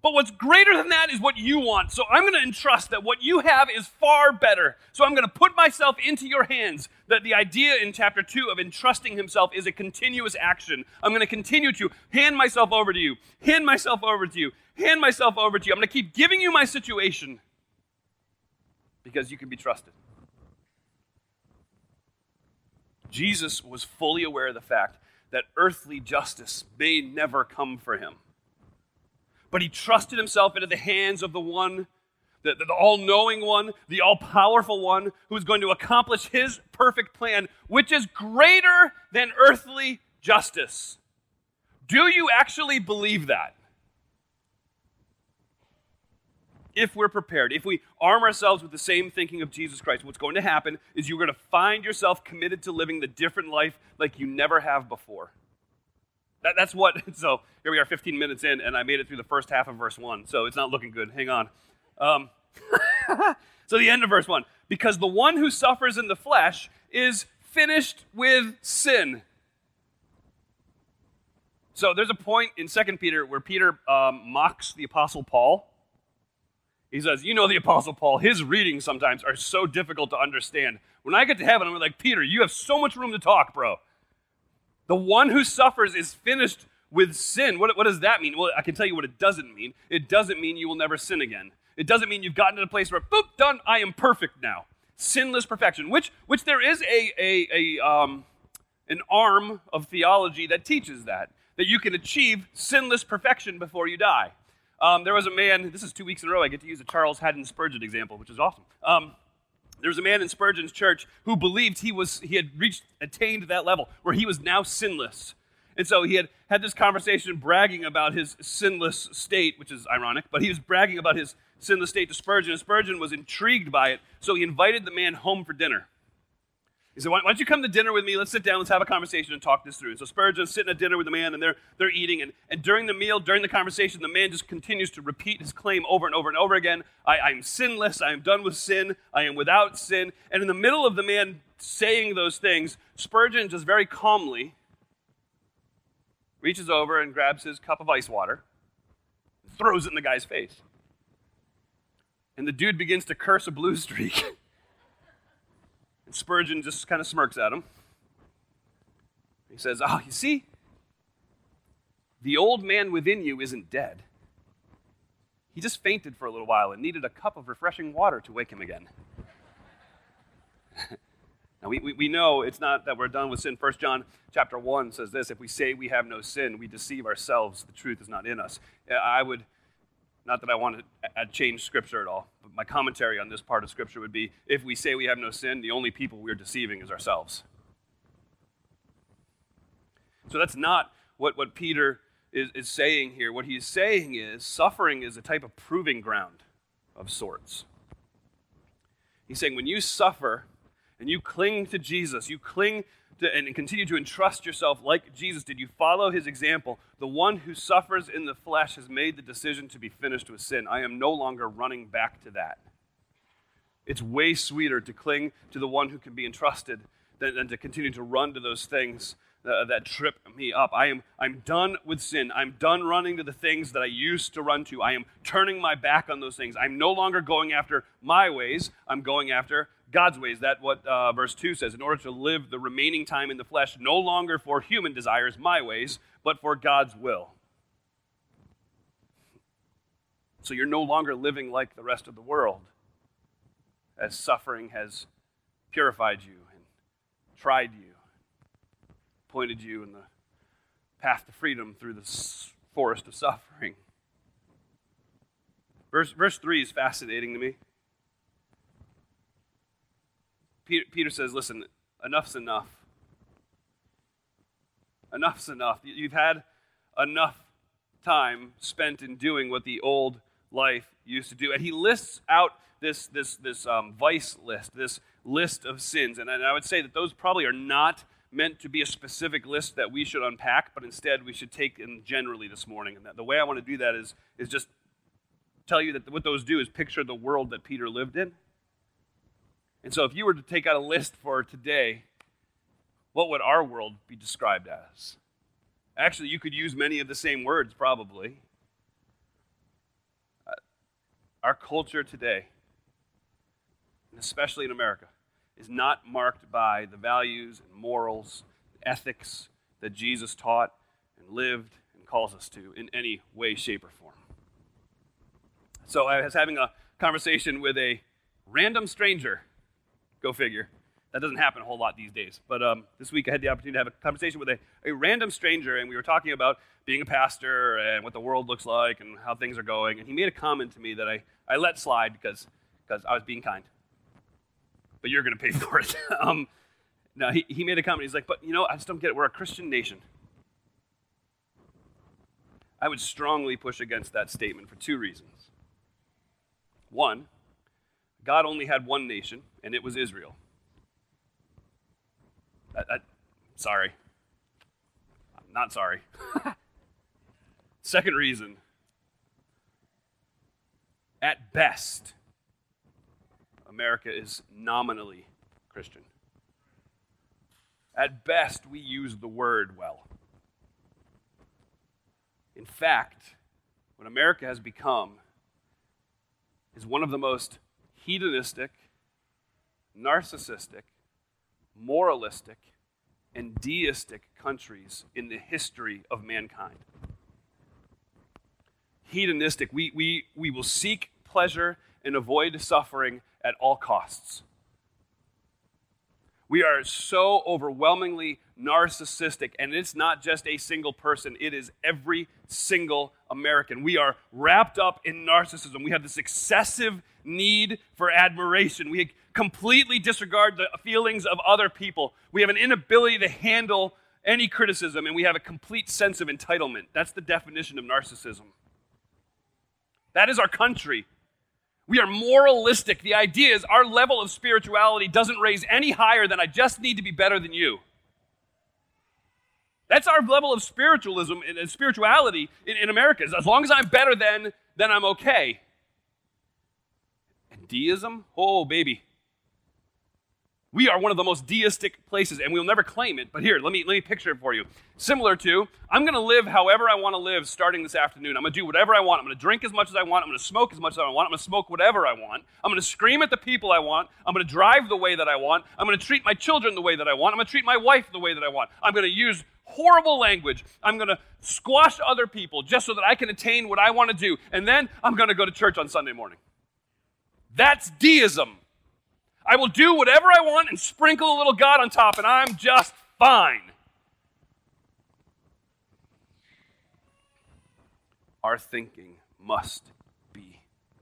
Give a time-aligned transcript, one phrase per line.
[0.00, 1.92] But what's greater than that is what you want.
[1.92, 4.76] So I'm going to entrust that what you have is far better.
[4.92, 6.88] So I'm going to put myself into your hands.
[7.08, 10.84] That the idea in chapter 2 of entrusting himself is a continuous action.
[11.02, 14.50] I'm going to continue to hand myself over to you, hand myself over to you,
[14.74, 15.72] hand myself over to you.
[15.72, 17.40] I'm going to keep giving you my situation
[19.04, 19.92] because you can be trusted.
[23.12, 24.96] Jesus was fully aware of the fact
[25.30, 28.14] that earthly justice may never come for him
[29.52, 31.86] but he trusted himself into the hands of the one,
[32.42, 36.60] the, the, all knowing one, the all powerful one, who is going to accomplish his
[36.72, 40.96] perfect plan, which is greater than earthly justice.
[41.86, 43.54] Do you actually believe that?
[46.74, 50.18] If we're prepared, if we arm ourselves with the same thinking of Jesus Christ, what's
[50.18, 53.78] going to happen is you're going to find yourself committed to living the different life
[53.98, 55.32] like you never have before.
[56.42, 59.18] That, that's what, so here we are 15 minutes in, and I made it through
[59.18, 61.10] the first half of verse 1, so it's not looking good.
[61.14, 61.48] Hang on.
[61.98, 62.30] Um,
[63.66, 67.26] so the end of verse 1 because the one who suffers in the flesh is
[67.42, 69.20] finished with sin.
[71.74, 75.68] So there's a point in 2 Peter where Peter um, mocks the Apostle Paul.
[76.92, 80.78] He says, You know, the Apostle Paul, his readings sometimes are so difficult to understand.
[81.02, 83.52] When I get to heaven, I'm like, Peter, you have so much room to talk,
[83.52, 83.76] bro.
[84.86, 87.58] The one who suffers is finished with sin.
[87.58, 88.36] What, what does that mean?
[88.36, 89.72] Well, I can tell you what it doesn't mean.
[89.88, 91.52] It doesn't mean you will never sin again.
[91.76, 94.66] It doesn't mean you've gotten to a place where, boop, done, I am perfect now.
[94.96, 98.24] Sinless perfection, which, which there is a, a, a um,
[98.88, 103.96] an arm of theology that teaches that, that you can achieve sinless perfection before you
[103.96, 104.32] die.
[104.82, 106.66] Um, there was a man, this is two weeks in a row, I get to
[106.66, 108.64] use a Charles Haddon Spurgeon example, which is awesome.
[108.82, 109.12] Um,
[109.80, 113.44] there was a man in Spurgeon's church who believed he was he had reached attained
[113.44, 115.34] that level where he was now sinless.
[115.76, 120.24] And so he had had this conversation bragging about his sinless state, which is ironic,
[120.30, 123.90] but he was bragging about his sinless state to Spurgeon, and Spurgeon was intrigued by
[123.90, 124.00] it.
[124.20, 125.86] So he invited the man home for dinner.
[126.94, 128.18] He said, why, don't you come to dinner with me?
[128.18, 129.90] Let's sit down, let's have a conversation and talk this through.
[129.90, 132.20] And so Spurgeon's sitting at dinner with the man, and they're, they're eating.
[132.20, 135.54] And, and during the meal, during the conversation, the man just continues to repeat his
[135.54, 138.96] claim over and over and over again I, I'm sinless, I am done with sin,
[139.12, 140.12] I am without sin.
[140.30, 144.54] And in the middle of the man saying those things, Spurgeon just very calmly
[146.42, 148.42] reaches over and grabs his cup of ice water,
[149.56, 150.60] throws it in the guy's face.
[152.36, 154.24] And the dude begins to curse a blue streak.
[156.14, 157.64] Spurgeon just kind of smirks at him.
[159.50, 160.44] He says, Oh, you see,
[162.22, 164.02] the old man within you isn't dead.
[165.54, 168.32] He just fainted for a little while and needed a cup of refreshing water to
[168.32, 168.88] wake him again.
[171.62, 173.58] now, we, we, we, know it's not that we're done with sin.
[173.60, 177.04] 1 John chapter 1 says this If we say we have no sin, we deceive
[177.04, 177.64] ourselves.
[177.64, 178.60] The truth is not in us.
[178.90, 179.44] I would
[180.24, 183.64] not that I want to change Scripture at all, but my commentary on this part
[183.64, 186.34] of Scripture would be if we say we have no sin, the only people we're
[186.34, 187.42] deceiving is ourselves.
[190.30, 192.00] So that's not what, what Peter
[192.32, 193.32] is, is saying here.
[193.32, 196.44] What he's saying is suffering is a type of proving ground
[196.94, 197.64] of sorts.
[199.26, 200.44] He's saying when you suffer
[201.02, 202.84] and you cling to Jesus, you cling
[203.18, 205.58] to, and continue to entrust yourself like Jesus did.
[205.58, 206.78] You follow his example.
[207.00, 210.40] The one who suffers in the flesh has made the decision to be finished with
[210.40, 210.68] sin.
[210.70, 212.58] I am no longer running back to that.
[213.84, 216.82] It's way sweeter to cling to the one who can be entrusted
[217.18, 220.70] than, than to continue to run to those things uh, that trip me up.
[220.72, 222.30] I am I'm done with sin.
[222.32, 224.82] I'm done running to the things that I used to run to.
[224.82, 226.54] I am turning my back on those things.
[226.54, 228.70] I'm no longer going after my ways.
[228.86, 230.40] I'm going after God's ways.
[230.40, 231.74] That what uh, verse 2 says.
[231.74, 235.38] In order to live the remaining time in the flesh, no longer for human desires,
[235.38, 237.32] my ways, but for God's will.
[240.42, 242.62] So you're no longer living like the rest of the world,
[243.96, 245.06] as suffering has
[245.70, 246.62] purified you and
[247.36, 247.94] tried you,
[249.28, 250.02] pointed you in the
[251.00, 252.08] path to freedom through the
[252.74, 253.74] forest of suffering.
[255.92, 257.56] Verse, verse 3 is fascinating to me.
[260.72, 261.66] Peter, Peter says, Listen,
[262.02, 262.66] enough's enough.
[265.12, 265.80] Enough's enough.
[265.84, 266.44] You've had
[266.98, 267.44] enough
[268.02, 271.52] time spent in doing what the old life used to do.
[271.52, 276.18] And he lists out this, this, this um, vice list, this list of sins.
[276.18, 279.44] And, and I would say that those probably are not meant to be a specific
[279.44, 282.96] list that we should unpack, but instead we should take in generally this morning.
[282.96, 284.68] And the way I want to do that is, is just
[285.66, 288.32] tell you that what those do is picture the world that Peter lived in
[289.84, 292.04] and so, if you were to take out a list for today,
[293.12, 295.16] what would our world be described as?
[295.96, 298.40] Actually, you could use many of the same words, probably.
[300.46, 300.52] Uh,
[301.42, 302.46] our culture today,
[304.10, 305.06] and especially in America,
[305.58, 308.44] is not marked by the values and morals,
[308.84, 309.48] ethics
[309.80, 310.72] that Jesus taught
[311.18, 314.14] and lived and calls us to in any way, shape, or form.
[315.86, 318.00] So I was having a conversation with a
[318.46, 319.42] random stranger.
[320.22, 320.68] Go figure.
[321.12, 322.40] That doesn't happen a whole lot these days.
[322.48, 324.92] But um, this week I had the opportunity to have a conversation with a, a
[324.92, 328.64] random stranger, and we were talking about being a pastor and what the world looks
[328.64, 329.98] like and how things are going.
[329.98, 332.46] And he made a comment to me that I, I let slide because
[332.86, 333.64] because I was being kind.
[335.00, 335.94] But you're going to pay for it.
[336.20, 336.48] um,
[337.14, 338.02] no, he, he made a comment.
[338.02, 339.16] He's like, but you know, I just don't get it.
[339.16, 339.98] We're a Christian nation.
[342.80, 345.50] I would strongly push against that statement for two reasons.
[346.90, 347.26] One,
[348.24, 350.36] God only had one nation, and it was Israel.
[352.76, 352.98] I, I,
[353.56, 353.92] sorry.
[355.36, 356.00] I'm not sorry.
[357.82, 358.56] Second reason
[361.22, 362.14] at best,
[363.68, 365.26] America is nominally
[365.68, 366.02] Christian.
[367.94, 370.02] At best, we use the word well.
[372.56, 373.36] In fact,
[373.96, 375.20] what America has become
[376.74, 377.58] is one of the most
[378.04, 378.70] hedonistic,
[379.98, 380.82] narcissistic,
[381.78, 382.58] moralistic,
[383.34, 386.78] and deistic countries in the history of mankind.
[389.04, 394.42] Hedonistic, we, we, we will seek pleasure and avoid suffering at all costs.
[396.48, 402.28] We are so overwhelmingly narcissistic, and it's not just a single person, it is every
[402.46, 403.82] single American.
[403.82, 405.82] We are wrapped up in narcissism.
[405.82, 408.90] We have this excessive need for admiration.
[408.90, 412.14] We completely disregard the feelings of other people.
[412.32, 416.28] We have an inability to handle any criticism, and we have a complete sense of
[416.28, 416.86] entitlement.
[416.92, 418.42] That's the definition of narcissism.
[420.14, 421.06] That is our country.
[421.88, 423.02] We are moralistic.
[423.02, 426.96] The idea is our level of spirituality doesn't raise any higher than I just need
[426.98, 427.78] to be better than you.
[429.88, 433.24] That's our level of spiritualism and spirituality in, America.
[433.36, 435.60] As long as I'm better than, then I'm okay.
[437.72, 438.26] Deism?
[438.36, 439.02] Oh, baby.
[440.74, 443.28] We are one of the most deistic places, and we'll never claim it.
[443.32, 444.64] But here, let me let me picture it for you.
[444.98, 448.36] Similar to, I'm going to live however I want to live starting this afternoon.
[448.36, 449.20] I'm going to do whatever I want.
[449.20, 450.22] I'm going to drink as much as I want.
[450.22, 451.26] I'm going to smoke as much as I want.
[451.26, 452.44] I'm going to smoke whatever I want.
[452.62, 454.08] I'm going to scream at the people I want.
[454.26, 455.64] I'm going to drive the way that I want.
[455.78, 457.32] I'm going to treat my children the way that I want.
[457.32, 458.68] I'm going to treat my wife the way that I want.
[458.82, 460.62] I'm going to use horrible language.
[460.82, 464.10] I'm going to squash other people just so that I can attain what I want
[464.10, 464.36] to do.
[464.52, 466.38] And then I'm going to go to church on Sunday morning.
[467.54, 468.58] That's deism.
[469.44, 472.56] I will do whatever I want and sprinkle a little God on top, and I'm
[472.56, 473.72] just fine.
[478.42, 479.84] Our thinking must
[480.32, 480.60] be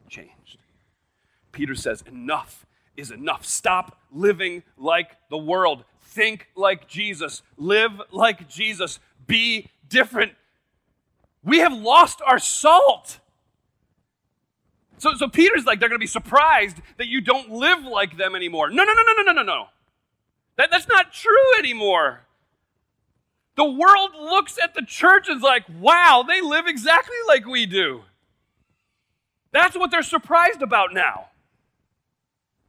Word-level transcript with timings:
changed. 0.09 0.59
Peter 1.53 1.75
says, 1.75 2.03
Enough 2.07 2.67
is 2.97 3.11
enough. 3.11 3.45
Stop 3.45 3.99
living 4.13 4.63
like 4.77 5.17
the 5.31 5.39
world. 5.39 5.85
Think 6.03 6.49
like 6.57 6.87
Jesus. 6.89 7.43
Live 7.57 7.93
like 8.11 8.49
Jesus. 8.49 8.99
Be 9.27 9.69
different. 9.89 10.33
We 11.43 11.59
have 11.59 11.73
lost 11.73 12.21
our 12.27 12.39
salt. 12.39 13.21
So, 15.01 15.15
so 15.15 15.29
Peter's 15.29 15.65
like, 15.65 15.81
they're 15.81 15.89
going 15.89 15.99
to 15.99 16.03
be 16.03 16.07
surprised 16.07 16.77
that 16.99 17.09
you 17.09 17.23
don't 17.23 17.51
live 17.51 17.85
like 17.85 18.19
them 18.19 18.37
anymore. 18.37 18.69
No, 18.69 18.85
no, 18.85 18.93
no, 18.93 19.03
no, 19.03 19.13
no, 19.17 19.23
no, 19.23 19.33
no, 19.33 19.43
no. 19.43 19.67
That, 20.57 20.71
that's 20.71 20.89
not 20.89 21.11
true 21.11 21.59
anymore. 21.59 22.21
The 23.57 23.65
world 23.65 24.11
looks 24.15 24.59
at 24.63 24.75
the 24.75 24.83
church 24.83 25.27
and 25.29 25.39
is 25.39 25.43
like, 25.43 25.65
wow, 25.81 26.23
they 26.29 26.43
live 26.43 26.67
exactly 26.67 27.17
like 27.27 27.47
we 27.47 27.65
do. 27.65 28.03
That's 29.53 29.75
what 29.75 29.91
they're 29.91 30.03
surprised 30.03 30.61
about 30.61 30.93
now. 30.93 31.29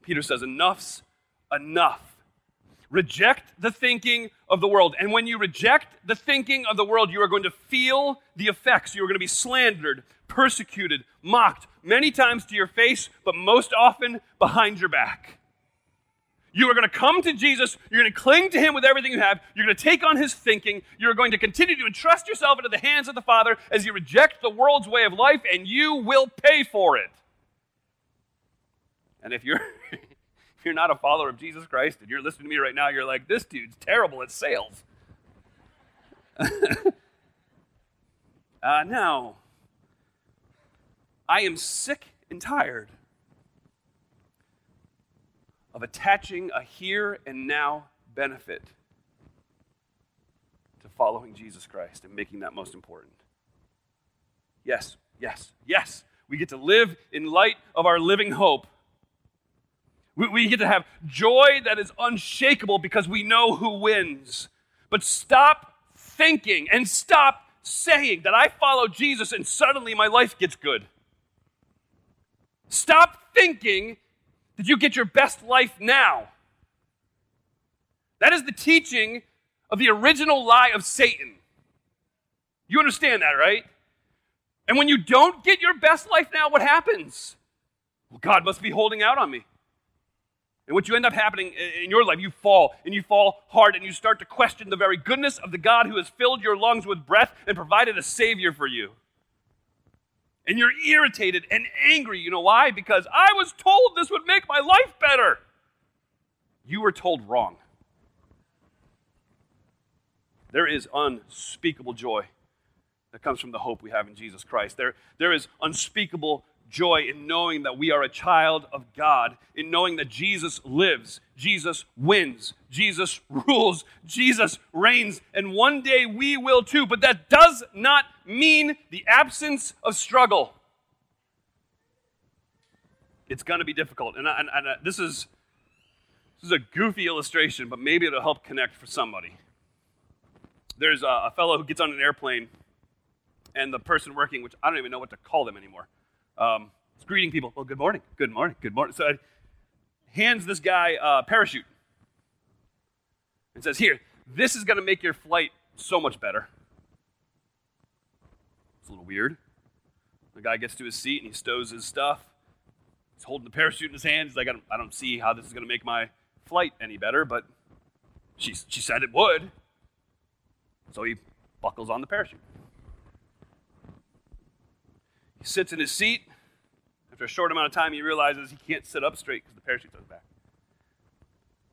Peter 0.02 0.22
says, 0.22 0.42
enough's 0.42 1.04
enough. 1.52 2.16
Reject 2.90 3.44
the 3.60 3.72
thinking 3.72 4.30
of 4.50 4.62
the 4.62 4.70
world. 4.70 4.96
And 4.98 5.12
when 5.12 5.28
you 5.28 5.38
reject 5.38 5.88
the 6.06 6.16
thinking 6.16 6.66
of 6.66 6.78
the 6.78 6.86
world, 6.86 7.12
you 7.12 7.22
are 7.22 7.28
going 7.28 7.44
to 7.44 7.52
feel 7.52 8.22
the 8.38 8.48
effects. 8.48 8.96
You 8.96 9.04
are 9.04 9.08
going 9.08 9.16
to 9.16 9.20
be 9.20 9.28
slandered, 9.28 10.04
persecuted, 10.32 11.04
mocked, 11.22 11.68
many 11.84 12.10
times 12.10 12.46
to 12.46 12.56
your 12.56 12.66
face, 12.66 13.10
but 13.26 13.36
most 13.36 13.74
often 13.78 14.22
behind 14.40 14.80
your 14.80 14.88
back. 14.88 15.38
You 16.54 16.70
are 16.70 16.74
going 16.74 16.88
to 16.88 16.90
come 16.90 17.22
to 17.22 17.34
Jesus. 17.34 17.78
You're 17.90 18.02
going 18.02 18.14
to 18.14 18.18
cling 18.18 18.50
to 18.52 18.60
him 18.60 18.74
with 18.74 18.86
everything 18.86 19.12
you 19.12 19.20
have. 19.20 19.42
You're 19.56 19.66
going 19.66 19.76
to 19.76 19.84
take 19.84 20.06
on 20.06 20.16
his 20.16 20.34
thinking. 20.34 20.84
You're 20.98 21.14
going 21.14 21.32
to 21.32 21.38
continue 21.38 21.76
to 21.76 21.86
entrust 21.86 22.30
yourself 22.30 22.60
into 22.60 22.70
the 22.70 22.78
hands 22.78 23.10
of 23.10 23.16
the 23.16 23.22
Father 23.22 23.58
as 23.70 23.86
you 23.86 23.92
reject 23.92 24.42
the 24.42 24.50
world's 24.50 24.88
way 24.88 25.04
of 25.04 25.12
life, 25.12 25.42
and 25.52 25.68
you 25.68 25.96
will 25.96 26.28
pay 26.28 26.64
for 26.64 26.98
it. 26.98 27.12
And 29.22 29.34
if 29.34 29.44
you're 29.44 29.60
if 29.92 30.00
you're 30.64 30.74
not 30.74 30.92
a 30.92 30.96
follower 30.96 31.28
of 31.28 31.38
Jesus 31.38 31.68
Christ 31.68 32.00
and 32.00 32.10
you're 32.10 32.22
listening 32.22 32.46
to 32.46 32.50
me 32.50 32.58
right 32.58 32.74
now, 32.74 32.88
you're 32.88 33.06
like, 33.06 33.28
this 33.28 33.44
dude's 33.44 33.76
terrible 33.82 34.24
at 34.24 34.32
sales. 34.32 34.84
uh, 36.40 36.46
now, 38.86 39.36
I 41.32 41.42
am 41.44 41.56
sick 41.56 42.08
and 42.30 42.42
tired 42.42 42.90
of 45.74 45.82
attaching 45.82 46.52
a 46.54 46.62
here 46.62 47.20
and 47.26 47.48
now 47.48 47.86
benefit 48.14 48.64
to 50.82 50.90
following 50.90 51.34
Jesus 51.34 51.66
Christ 51.66 52.04
and 52.04 52.14
making 52.14 52.42
that 52.42 52.54
most 52.54 52.74
important. 52.74 53.14
Yes, 54.66 54.98
yes, 55.22 55.54
yes. 55.66 56.04
We 56.28 56.36
get 56.36 56.50
to 56.50 56.58
live 56.58 56.98
in 57.14 57.24
light 57.24 57.56
of 57.74 57.86
our 57.86 57.98
living 57.98 58.34
hope 58.34 58.68
we, 60.16 60.28
we 60.28 60.48
get 60.50 60.60
to 60.60 60.68
have 60.68 60.84
joy 61.06 61.62
that 61.64 61.80
is 61.80 61.94
unshakable 61.98 62.80
because 62.80 63.08
we 63.08 63.24
know 63.24 63.56
who 63.56 63.78
wins. 63.80 64.50
But 64.90 65.02
stop 65.02 65.74
thinking 65.96 66.68
and 66.70 66.90
stop 66.90 67.44
saying 67.64 68.22
that 68.26 68.34
I 68.34 68.50
follow 68.50 68.90
Jesus 68.90 69.32
and 69.32 69.48
suddenly 69.48 69.96
my 69.96 70.08
life 70.08 70.38
gets 70.38 70.58
good. 70.58 70.88
Stop 72.72 73.18
thinking 73.36 73.98
that 74.56 74.68
you 74.68 74.78
get 74.78 74.96
your 74.96 75.06
best 75.06 75.44
life 75.44 75.76
now. 75.80 76.30
That 78.20 78.32
is 78.32 78.46
the 78.46 78.52
teaching 78.52 79.24
of 79.70 79.78
the 79.78 79.90
original 79.90 80.46
lie 80.46 80.72
of 80.74 80.86
Satan. 80.86 81.36
You 82.68 82.80
understand 82.80 83.22
that, 83.24 83.32
right? 83.32 83.66
And 84.68 84.78
when 84.78 84.88
you 84.88 84.98
don't 84.98 85.44
get 85.44 85.60
your 85.60 85.78
best 85.78 86.10
life 86.10 86.28
now, 86.34 86.50
what 86.50 86.62
happens? 86.62 87.36
Well, 88.10 88.20
God 88.22 88.46
must 88.46 88.62
be 88.62 88.70
holding 88.70 89.04
out 89.04 89.18
on 89.18 89.30
me. 89.30 89.44
And 90.68 90.74
what 90.74 90.88
you 90.88 90.96
end 90.96 91.06
up 91.06 91.12
happening 91.12 91.52
in 91.84 91.90
your 91.90 92.06
life, 92.06 92.20
you 92.20 92.30
fall 92.30 92.76
and 92.86 92.94
you 92.94 93.02
fall 93.02 93.44
hard 93.50 93.76
and 93.76 93.84
you 93.84 93.92
start 93.92 94.20
to 94.20 94.26
question 94.26 94.70
the 94.70 94.78
very 94.78 94.96
goodness 94.96 95.38
of 95.40 95.52
the 95.52 95.58
God 95.58 95.88
who 95.88 95.98
has 95.98 96.08
filled 96.08 96.42
your 96.42 96.56
lungs 96.56 96.86
with 96.86 97.06
breath 97.06 97.34
and 97.46 97.58
provided 97.58 97.98
a 97.98 98.04
Savior 98.04 98.54
for 98.54 98.68
you. 98.68 98.92
And 100.52 100.60
you're 100.60 100.78
irritated 100.86 101.48
and 101.50 101.66
angry. 101.90 102.20
You 102.20 102.30
know 102.30 102.42
why? 102.42 102.72
Because 102.72 103.08
I 103.14 103.32
was 103.38 103.54
told 103.54 103.94
this 103.96 104.12
would 104.12 104.26
make 104.26 104.50
my 104.50 104.60
life 104.60 104.96
better. 105.00 105.40
You 106.66 106.82
were 106.82 106.92
told 106.92 107.30
wrong. 107.30 107.56
There 110.52 110.68
is 110.68 110.90
unspeakable 110.94 111.94
joy 111.94 112.26
that 113.14 113.22
comes 113.22 113.40
from 113.40 113.52
the 113.52 113.60
hope 113.60 113.82
we 113.82 113.92
have 113.92 114.10
in 114.10 114.16
Jesus 114.16 114.44
Christ. 114.44 114.76
There, 114.76 114.94
there 115.20 115.32
is 115.32 115.48
unspeakable 115.62 116.44
joy 116.72 117.04
in 117.10 117.28
knowing 117.28 117.64
that 117.64 117.78
we 117.78 117.92
are 117.92 118.02
a 118.02 118.10
child 118.10 118.66
of 118.74 118.86
God, 118.96 119.38
in 119.54 119.70
knowing 119.70 119.98
that 119.98 120.10
Jesus 120.10 120.62
lives, 120.64 121.20
Jesus 121.38 121.86
wins, 121.96 122.54
Jesus 122.70 123.20
rules, 123.30 123.84
Jesus 124.06 124.58
reigns, 124.74 125.22
and 125.34 125.54
one 125.54 125.82
day 125.82 126.06
we 126.06 126.38
will 126.38 126.64
too. 126.64 126.88
But 126.88 127.02
that 127.02 127.30
does 127.30 127.64
not 127.74 128.06
mean 128.26 128.78
the 128.90 129.04
absence 129.08 129.74
of 129.84 129.96
struggle. 129.96 130.54
It's 133.28 133.44
going 133.44 133.60
to 133.60 133.66
be 133.66 133.74
difficult. 133.74 134.18
And, 134.18 134.28
and, 134.28 134.50
and 134.54 134.68
uh, 134.68 134.76
this, 134.84 135.00
is, 135.00 135.28
this 136.42 136.48
is 136.48 136.52
a 136.52 136.60
goofy 136.60 137.08
illustration, 137.08 137.70
but 137.70 137.80
maybe 137.80 138.06
it'll 138.06 138.22
help 138.22 138.44
connect 138.44 138.76
for 138.76 138.86
somebody. 138.86 139.36
There's 140.78 141.04
a, 141.04 141.08
a 141.08 141.34
fellow 141.36 141.58
who 141.58 141.64
gets 141.64 141.80
on 141.80 141.92
an 141.92 142.02
airplane, 142.02 142.50
and 143.54 143.74
the 143.74 143.80
person 143.80 144.16
working, 144.16 144.42
which 144.42 144.54
I 144.64 144.70
don't 144.70 144.80
even 144.80 144.92
know 144.92 145.00
what 145.00 145.10
to 145.12 145.18
call 145.18 145.46
them 145.46 145.58
anymore, 145.58 145.88
um, 146.38 146.72
greeting 147.06 147.32
people. 147.32 147.52
Well, 147.56 147.66
good 147.66 147.78
morning, 147.78 148.02
good 148.18 148.32
morning, 148.32 148.56
good 148.62 148.74
morning. 148.74 148.94
So 148.94 149.06
I 149.06 149.14
hands 150.12 150.46
this 150.46 150.60
guy 150.60 150.98
a 151.02 151.24
parachute 151.24 151.66
and 153.56 153.64
says, 153.64 153.78
Here, 153.78 154.00
this 154.28 154.56
is 154.56 154.64
going 154.64 154.78
to 154.78 154.84
make 154.84 155.04
your 155.04 155.14
flight 155.14 155.52
so 155.76 156.00
much 156.00 156.20
better. 156.20 156.48
It's 158.80 158.90
a 158.90 158.92
little 158.92 159.06
weird. 159.06 159.38
The 160.36 160.42
guy 160.42 160.58
gets 160.58 160.76
to 160.76 160.86
his 160.86 160.96
seat 160.96 161.22
and 161.22 161.32
he 161.32 161.34
stows 161.34 161.72
his 161.72 161.86
stuff. 161.86 162.26
He's 163.16 163.24
holding 163.24 163.46
the 163.46 163.52
parachute 163.52 163.90
in 163.90 163.94
his 163.94 164.04
hand. 164.04 164.30
He's 164.30 164.38
like, 164.38 164.48
I 164.48 164.54
don't, 164.54 164.64
I 164.72 164.78
don't 164.78 164.94
see 164.94 165.20
how 165.20 165.34
this 165.34 165.46
is 165.46 165.54
going 165.54 165.64
to 165.64 165.68
make 165.68 165.86
my 165.86 166.10
flight 166.46 166.74
any 166.82 166.98
better, 166.98 167.26
but 167.26 167.44
she, 168.38 168.56
she 168.68 168.82
said 168.82 169.04
it 169.04 169.14
would. 169.14 169.52
So 170.94 171.04
he 171.04 171.16
buckles 171.62 171.90
on 171.90 172.02
the 172.02 172.08
parachute. 172.08 172.40
He 175.42 175.48
sits 175.48 175.74
in 175.74 175.80
his 175.80 175.92
seat. 175.92 176.22
After 177.12 177.26
a 177.26 177.28
short 177.28 177.52
amount 177.52 177.68
of 177.68 177.74
time, 177.74 177.94
he 177.94 178.02
realizes 178.02 178.52
he 178.52 178.58
can't 178.58 178.86
sit 178.86 179.04
up 179.04 179.18
straight 179.18 179.44
because 179.44 179.56
the 179.56 179.62
parachute's 179.62 179.96
on 179.96 180.02
his 180.02 180.08
back. 180.08 180.24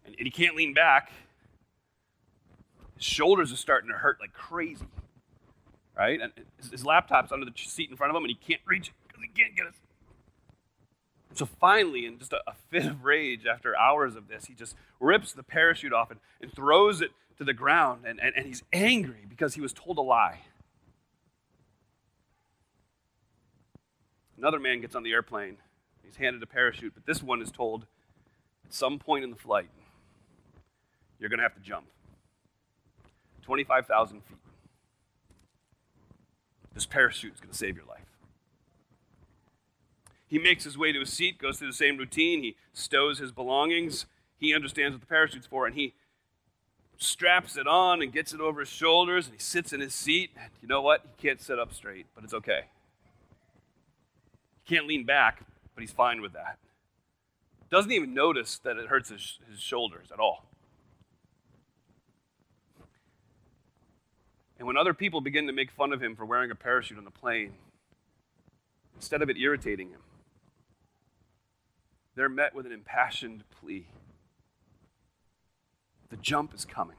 And, 0.06 0.14
and 0.18 0.26
he 0.26 0.30
can't 0.30 0.56
lean 0.56 0.72
back. 0.72 1.12
His 2.96 3.04
shoulders 3.04 3.52
are 3.52 3.56
starting 3.56 3.90
to 3.90 3.96
hurt 3.96 4.18
like 4.20 4.32
crazy. 4.32 4.86
Right? 5.96 6.20
And 6.20 6.32
his, 6.56 6.70
his 6.70 6.86
laptop's 6.86 7.30
under 7.30 7.44
the 7.44 7.52
seat 7.56 7.90
in 7.90 7.96
front 7.96 8.10
of 8.10 8.16
him, 8.16 8.24
and 8.24 8.30
he 8.30 8.36
can't 8.36 8.62
reach 8.66 8.88
it 8.88 8.94
because 9.06 9.22
he 9.22 9.28
can't 9.28 9.54
get 9.54 9.66
it. 9.66 9.74
So 11.34 11.44
finally, 11.44 12.06
in 12.06 12.18
just 12.18 12.32
a, 12.32 12.40
a, 12.46 12.54
fit 12.70 12.86
of 12.86 13.04
rage 13.04 13.46
after 13.46 13.76
hours 13.76 14.16
of 14.16 14.28
this, 14.28 14.46
he 14.46 14.54
just 14.54 14.74
rips 14.98 15.32
the 15.32 15.42
parachute 15.42 15.92
off 15.92 16.10
and, 16.10 16.20
and 16.40 16.52
throws 16.52 17.00
it 17.00 17.10
to 17.36 17.44
the 17.44 17.52
ground. 17.52 18.04
And, 18.06 18.18
and, 18.20 18.34
and 18.34 18.46
he's 18.46 18.62
angry 18.72 19.24
because 19.28 19.54
he 19.54 19.60
was 19.60 19.72
told 19.72 19.98
a 19.98 20.02
lie. 20.02 20.40
Another 24.38 24.60
man 24.60 24.80
gets 24.80 24.94
on 24.94 25.02
the 25.02 25.12
airplane. 25.12 25.56
He's 26.04 26.16
handed 26.16 26.42
a 26.42 26.46
parachute, 26.46 26.94
but 26.94 27.04
this 27.06 27.22
one 27.22 27.42
is 27.42 27.50
told 27.50 27.86
at 28.64 28.72
some 28.72 28.98
point 28.98 29.24
in 29.24 29.30
the 29.30 29.36
flight, 29.36 29.68
you're 31.18 31.28
going 31.28 31.38
to 31.38 31.42
have 31.42 31.54
to 31.54 31.60
jump 31.60 31.86
25,000 33.42 34.22
feet. 34.22 34.38
This 36.72 36.86
parachute 36.86 37.34
is 37.34 37.40
going 37.40 37.50
to 37.50 37.56
save 37.56 37.76
your 37.76 37.86
life. 37.86 38.04
He 40.28 40.38
makes 40.38 40.62
his 40.62 40.78
way 40.78 40.92
to 40.92 41.00
his 41.00 41.12
seat, 41.12 41.38
goes 41.38 41.58
through 41.58 41.68
the 41.68 41.72
same 41.72 41.96
routine. 41.96 42.42
He 42.42 42.56
stows 42.72 43.18
his 43.18 43.32
belongings. 43.32 44.06
He 44.38 44.54
understands 44.54 44.94
what 44.94 45.00
the 45.00 45.06
parachute's 45.06 45.46
for, 45.46 45.66
and 45.66 45.74
he 45.74 45.94
straps 46.98 47.56
it 47.56 47.66
on 47.66 48.02
and 48.02 48.12
gets 48.12 48.32
it 48.32 48.40
over 48.40 48.60
his 48.60 48.68
shoulders, 48.68 49.26
and 49.26 49.34
he 49.34 49.40
sits 49.40 49.72
in 49.72 49.80
his 49.80 49.94
seat. 49.94 50.30
You 50.62 50.68
know 50.68 50.82
what? 50.82 51.02
He 51.16 51.26
can't 51.26 51.40
sit 51.40 51.58
up 51.58 51.72
straight, 51.72 52.06
but 52.14 52.22
it's 52.22 52.34
okay. 52.34 52.66
Can't 54.68 54.86
lean 54.86 55.04
back, 55.04 55.44
but 55.74 55.80
he's 55.80 55.92
fine 55.92 56.20
with 56.20 56.34
that. 56.34 56.58
Doesn't 57.70 57.90
even 57.90 58.14
notice 58.14 58.58
that 58.58 58.76
it 58.76 58.88
hurts 58.88 59.08
his, 59.08 59.38
his 59.50 59.60
shoulders 59.60 60.08
at 60.12 60.20
all. 60.20 60.44
And 64.58 64.66
when 64.66 64.76
other 64.76 64.92
people 64.92 65.20
begin 65.20 65.46
to 65.46 65.52
make 65.52 65.70
fun 65.70 65.92
of 65.92 66.02
him 66.02 66.14
for 66.16 66.24
wearing 66.24 66.50
a 66.50 66.54
parachute 66.54 66.98
on 66.98 67.04
the 67.04 67.10
plane, 67.10 67.52
instead 68.94 69.22
of 69.22 69.30
it 69.30 69.38
irritating 69.38 69.90
him, 69.90 70.00
they're 72.14 72.28
met 72.28 72.54
with 72.54 72.66
an 72.66 72.72
impassioned 72.72 73.44
plea. 73.50 73.86
The 76.10 76.16
jump 76.16 76.54
is 76.54 76.64
coming. 76.64 76.96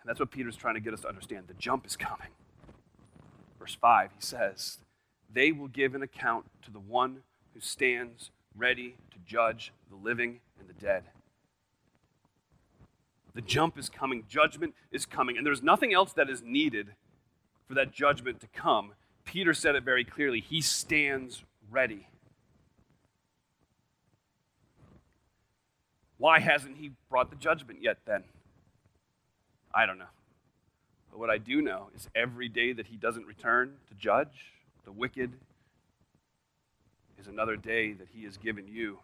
And 0.00 0.08
that's 0.08 0.20
what 0.20 0.30
Peter's 0.30 0.56
trying 0.56 0.74
to 0.74 0.80
get 0.80 0.92
us 0.92 1.00
to 1.00 1.08
understand. 1.08 1.46
The 1.48 1.54
jump 1.54 1.86
is 1.86 1.96
coming. 1.96 2.28
Verse 3.62 3.76
5, 3.80 4.10
he 4.16 4.20
says, 4.20 4.78
They 5.32 5.52
will 5.52 5.68
give 5.68 5.94
an 5.94 6.02
account 6.02 6.46
to 6.62 6.72
the 6.72 6.80
one 6.80 7.18
who 7.54 7.60
stands 7.60 8.32
ready 8.56 8.96
to 9.12 9.18
judge 9.24 9.72
the 9.88 9.94
living 9.94 10.40
and 10.58 10.68
the 10.68 10.72
dead. 10.72 11.04
The 13.34 13.40
jump 13.40 13.78
is 13.78 13.88
coming, 13.88 14.24
judgment 14.28 14.74
is 14.90 15.06
coming, 15.06 15.36
and 15.36 15.46
there's 15.46 15.62
nothing 15.62 15.94
else 15.94 16.12
that 16.14 16.28
is 16.28 16.42
needed 16.42 16.94
for 17.68 17.74
that 17.74 17.92
judgment 17.92 18.40
to 18.40 18.48
come. 18.48 18.94
Peter 19.24 19.54
said 19.54 19.76
it 19.76 19.84
very 19.84 20.04
clearly. 20.04 20.40
He 20.40 20.60
stands 20.60 21.44
ready. 21.70 22.08
Why 26.18 26.40
hasn't 26.40 26.78
he 26.78 26.90
brought 27.08 27.30
the 27.30 27.36
judgment 27.36 27.78
yet 27.80 27.98
then? 28.06 28.24
I 29.72 29.86
don't 29.86 29.98
know. 29.98 30.06
But 31.12 31.20
what 31.20 31.30
I 31.30 31.36
do 31.36 31.60
know 31.60 31.90
is 31.94 32.08
every 32.14 32.48
day 32.48 32.72
that 32.72 32.86
he 32.86 32.96
doesn't 32.96 33.26
return 33.26 33.74
to 33.88 33.94
judge 33.94 34.54
the 34.84 34.90
wicked 34.90 35.34
is 37.20 37.28
another 37.28 37.54
day 37.54 37.92
that 37.92 38.08
he 38.12 38.24
has 38.24 38.36
given 38.36 38.66
you 38.66 38.98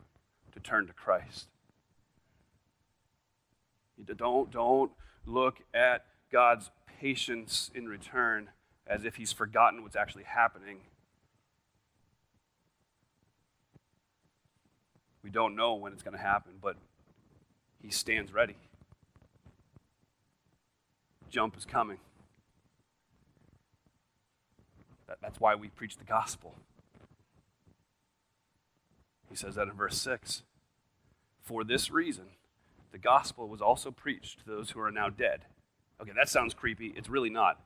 to 0.52 0.60
turn 0.60 0.86
to 0.86 0.92
Christ. 0.92 1.48
Don't, 4.16 4.50
don't 4.50 4.90
look 5.26 5.58
at 5.74 6.06
God's 6.32 6.70
patience 6.98 7.70
in 7.74 7.86
return 7.86 8.48
as 8.86 9.04
if 9.04 9.16
he's 9.16 9.32
forgotten 9.32 9.82
what's 9.82 9.96
actually 9.96 10.24
happening. 10.24 10.78
We 15.22 15.30
don't 15.30 15.54
know 15.54 15.74
when 15.74 15.92
it's 15.92 16.02
going 16.02 16.16
to 16.16 16.22
happen, 16.22 16.52
but 16.60 16.76
he 17.82 17.90
stands 17.90 18.32
ready. 18.32 18.56
Jump 21.30 21.56
is 21.56 21.64
coming. 21.64 21.98
That, 25.06 25.18
that's 25.22 25.40
why 25.40 25.54
we 25.54 25.68
preach 25.68 25.96
the 25.96 26.04
gospel. 26.04 26.54
He 29.28 29.36
says 29.36 29.54
that 29.56 29.68
in 29.68 29.74
verse 29.74 30.00
6. 30.00 30.42
For 31.42 31.64
this 31.64 31.90
reason, 31.90 32.26
the 32.92 32.98
gospel 32.98 33.48
was 33.48 33.60
also 33.60 33.90
preached 33.90 34.40
to 34.40 34.46
those 34.46 34.70
who 34.70 34.80
are 34.80 34.90
now 34.90 35.08
dead. 35.08 35.46
Okay, 36.00 36.12
that 36.16 36.28
sounds 36.28 36.54
creepy. 36.54 36.92
It's 36.96 37.08
really 37.08 37.30
not. 37.30 37.60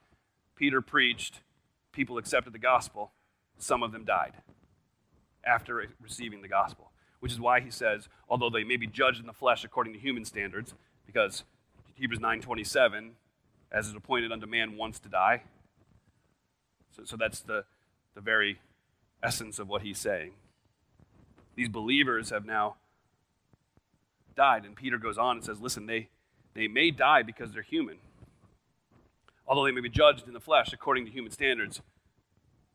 Peter 0.56 0.80
preached, 0.80 1.40
people 1.92 2.18
accepted 2.18 2.52
the 2.52 2.58
gospel, 2.58 3.12
some 3.58 3.82
of 3.82 3.92
them 3.92 4.04
died 4.04 4.34
after 5.44 5.84
receiving 6.00 6.42
the 6.42 6.48
gospel, 6.48 6.92
which 7.20 7.32
is 7.32 7.40
why 7.40 7.60
he 7.60 7.70
says, 7.70 8.08
although 8.28 8.50
they 8.50 8.64
may 8.64 8.76
be 8.76 8.86
judged 8.86 9.20
in 9.20 9.26
the 9.26 9.32
flesh 9.32 9.64
according 9.64 9.92
to 9.92 9.98
human 9.98 10.24
standards, 10.24 10.74
because 11.06 11.44
Hebrews 11.94 12.20
9:27, 12.20 13.12
as 13.72 13.88
is 13.88 13.94
appointed 13.94 14.30
unto 14.30 14.46
man 14.46 14.76
once 14.76 14.98
to 15.00 15.08
die. 15.08 15.42
So, 16.94 17.04
so 17.04 17.16
that's 17.16 17.40
the, 17.40 17.64
the 18.14 18.20
very 18.20 18.60
essence 19.22 19.58
of 19.58 19.68
what 19.68 19.82
he's 19.82 19.98
saying. 19.98 20.32
These 21.56 21.68
believers 21.68 22.30
have 22.30 22.44
now 22.44 22.76
died. 24.36 24.64
And 24.64 24.76
Peter 24.76 24.98
goes 24.98 25.18
on 25.18 25.36
and 25.36 25.44
says, 25.44 25.60
listen, 25.60 25.86
they, 25.86 26.08
they 26.54 26.68
may 26.68 26.90
die 26.90 27.22
because 27.22 27.52
they're 27.52 27.62
human, 27.62 27.96
although 29.46 29.64
they 29.64 29.72
may 29.72 29.80
be 29.80 29.88
judged 29.88 30.26
in 30.26 30.34
the 30.34 30.40
flesh 30.40 30.72
according 30.72 31.06
to 31.06 31.10
human 31.10 31.32
standards, 31.32 31.80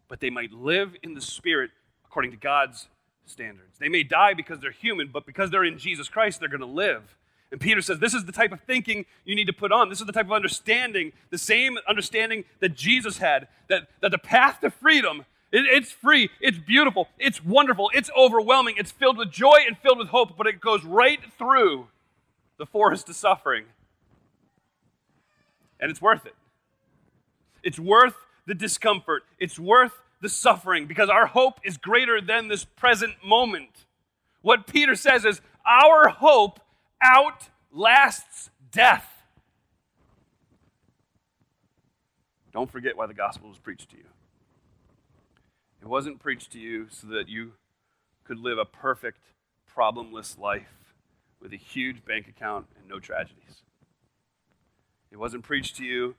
but 0.07 0.19
they 0.19 0.29
might 0.29 0.51
live 0.51 0.95
in 1.03 1.13
the 1.13 1.21
spirit 1.21 1.71
according 2.05 2.31
to 2.31 2.37
God's 2.37 2.87
standards. 3.25 3.77
They 3.79 3.89
may 3.89 4.03
die 4.03 4.33
because 4.33 4.59
they're 4.59 4.71
human, 4.71 5.09
but 5.11 5.25
because 5.25 5.51
they're 5.51 5.65
in 5.65 5.77
Jesus 5.77 6.07
Christ, 6.07 6.39
they're 6.39 6.49
going 6.49 6.61
to 6.61 6.65
live. 6.65 7.17
And 7.51 7.61
Peter 7.61 7.81
says, 7.81 7.99
This 7.99 8.13
is 8.13 8.25
the 8.25 8.31
type 8.31 8.51
of 8.51 8.61
thinking 8.61 9.05
you 9.25 9.35
need 9.35 9.47
to 9.47 9.53
put 9.53 9.71
on. 9.71 9.89
This 9.89 10.01
is 10.01 10.05
the 10.05 10.13
type 10.13 10.25
of 10.25 10.33
understanding, 10.33 11.13
the 11.29 11.37
same 11.37 11.77
understanding 11.87 12.43
that 12.59 12.75
Jesus 12.75 13.19
had, 13.19 13.47
that, 13.69 13.87
that 14.01 14.11
the 14.11 14.17
path 14.17 14.59
to 14.61 14.69
freedom 14.69 15.25
It, 15.51 15.65
it's 15.65 15.91
free, 15.91 16.29
it's 16.41 16.57
beautiful, 16.57 17.07
it's 17.17 17.43
wonderful, 17.43 17.89
it's 17.93 18.09
overwhelming, 18.17 18.75
it's 18.77 18.91
filled 18.91 19.17
with 19.17 19.31
joy 19.31 19.59
and 19.65 19.77
filled 19.77 19.97
with 19.97 20.09
hope, 20.09 20.37
but 20.37 20.45
it 20.45 20.59
goes 20.59 20.83
right 20.83 21.19
through 21.37 21.87
the 22.57 22.65
forest 22.65 23.07
of 23.07 23.15
suffering. 23.15 23.65
And 25.79 25.89
it's 25.89 26.01
worth 26.01 26.25
it. 26.25 26.35
It's 27.63 27.79
worth 27.79 28.15
the 28.45 28.55
discomfort, 28.55 29.23
it's 29.39 29.57
worth 29.57 29.93
the 30.21 30.29
suffering 30.29 30.85
because 30.87 31.09
our 31.09 31.27
hope 31.27 31.59
is 31.63 31.77
greater 31.77 32.19
than 32.19 32.47
this 32.47 32.65
present 32.65 33.13
moment. 33.23 33.85
What 34.41 34.67
Peter 34.67 34.95
says 34.95 35.23
is, 35.23 35.41
Our 35.65 36.09
hope 36.09 36.59
outlasts 37.01 38.49
death. 38.71 39.23
Don't 42.51 42.71
forget 42.71 42.97
why 42.97 43.05
the 43.05 43.13
gospel 43.13 43.49
was 43.49 43.59
preached 43.59 43.89
to 43.91 43.97
you. 43.97 44.05
It 45.81 45.87
wasn't 45.87 46.19
preached 46.19 46.51
to 46.53 46.59
you 46.59 46.87
so 46.89 47.07
that 47.07 47.29
you 47.29 47.53
could 48.23 48.39
live 48.39 48.57
a 48.57 48.65
perfect, 48.65 49.19
problemless 49.73 50.37
life 50.37 50.93
with 51.39 51.53
a 51.53 51.57
huge 51.57 52.03
bank 52.03 52.27
account 52.27 52.65
and 52.77 52.87
no 52.87 52.99
tragedies. 52.99 53.61
It 55.11 55.17
wasn't 55.17 55.43
preached 55.43 55.77
to 55.77 55.85
you 55.85 56.15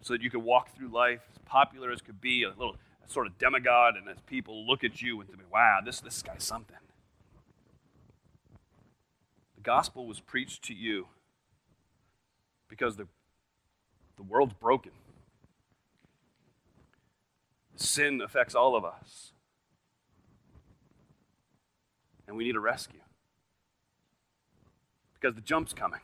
so 0.00 0.12
that 0.12 0.22
you 0.22 0.30
could 0.30 0.42
walk 0.42 0.76
through 0.76 0.88
life 0.88 1.22
as 1.32 1.38
popular 1.44 1.90
as 1.90 2.00
could 2.00 2.20
be, 2.20 2.42
a 2.44 2.50
little 2.50 2.76
sort 3.06 3.26
of 3.26 3.38
demigod, 3.38 3.96
and 3.96 4.08
as 4.08 4.18
people 4.26 4.66
look 4.66 4.84
at 4.84 5.00
you 5.00 5.20
and 5.20 5.28
think, 5.28 5.40
wow, 5.52 5.78
this, 5.84 6.00
this 6.00 6.22
guy's 6.22 6.44
something. 6.44 6.76
The 9.58 9.64
gospel 9.64 10.06
was 10.06 10.20
preached 10.20 10.62
to 10.66 10.72
you 10.72 11.08
because 12.68 12.94
the, 12.94 13.08
the 14.16 14.22
world's 14.22 14.54
broken. 14.54 14.92
Sin 17.74 18.20
affects 18.24 18.54
all 18.54 18.76
of 18.76 18.84
us. 18.84 19.32
And 22.28 22.36
we 22.36 22.44
need 22.44 22.54
a 22.54 22.60
rescue. 22.60 23.00
Because 25.14 25.34
the 25.34 25.40
jump's 25.40 25.72
coming. 25.72 26.02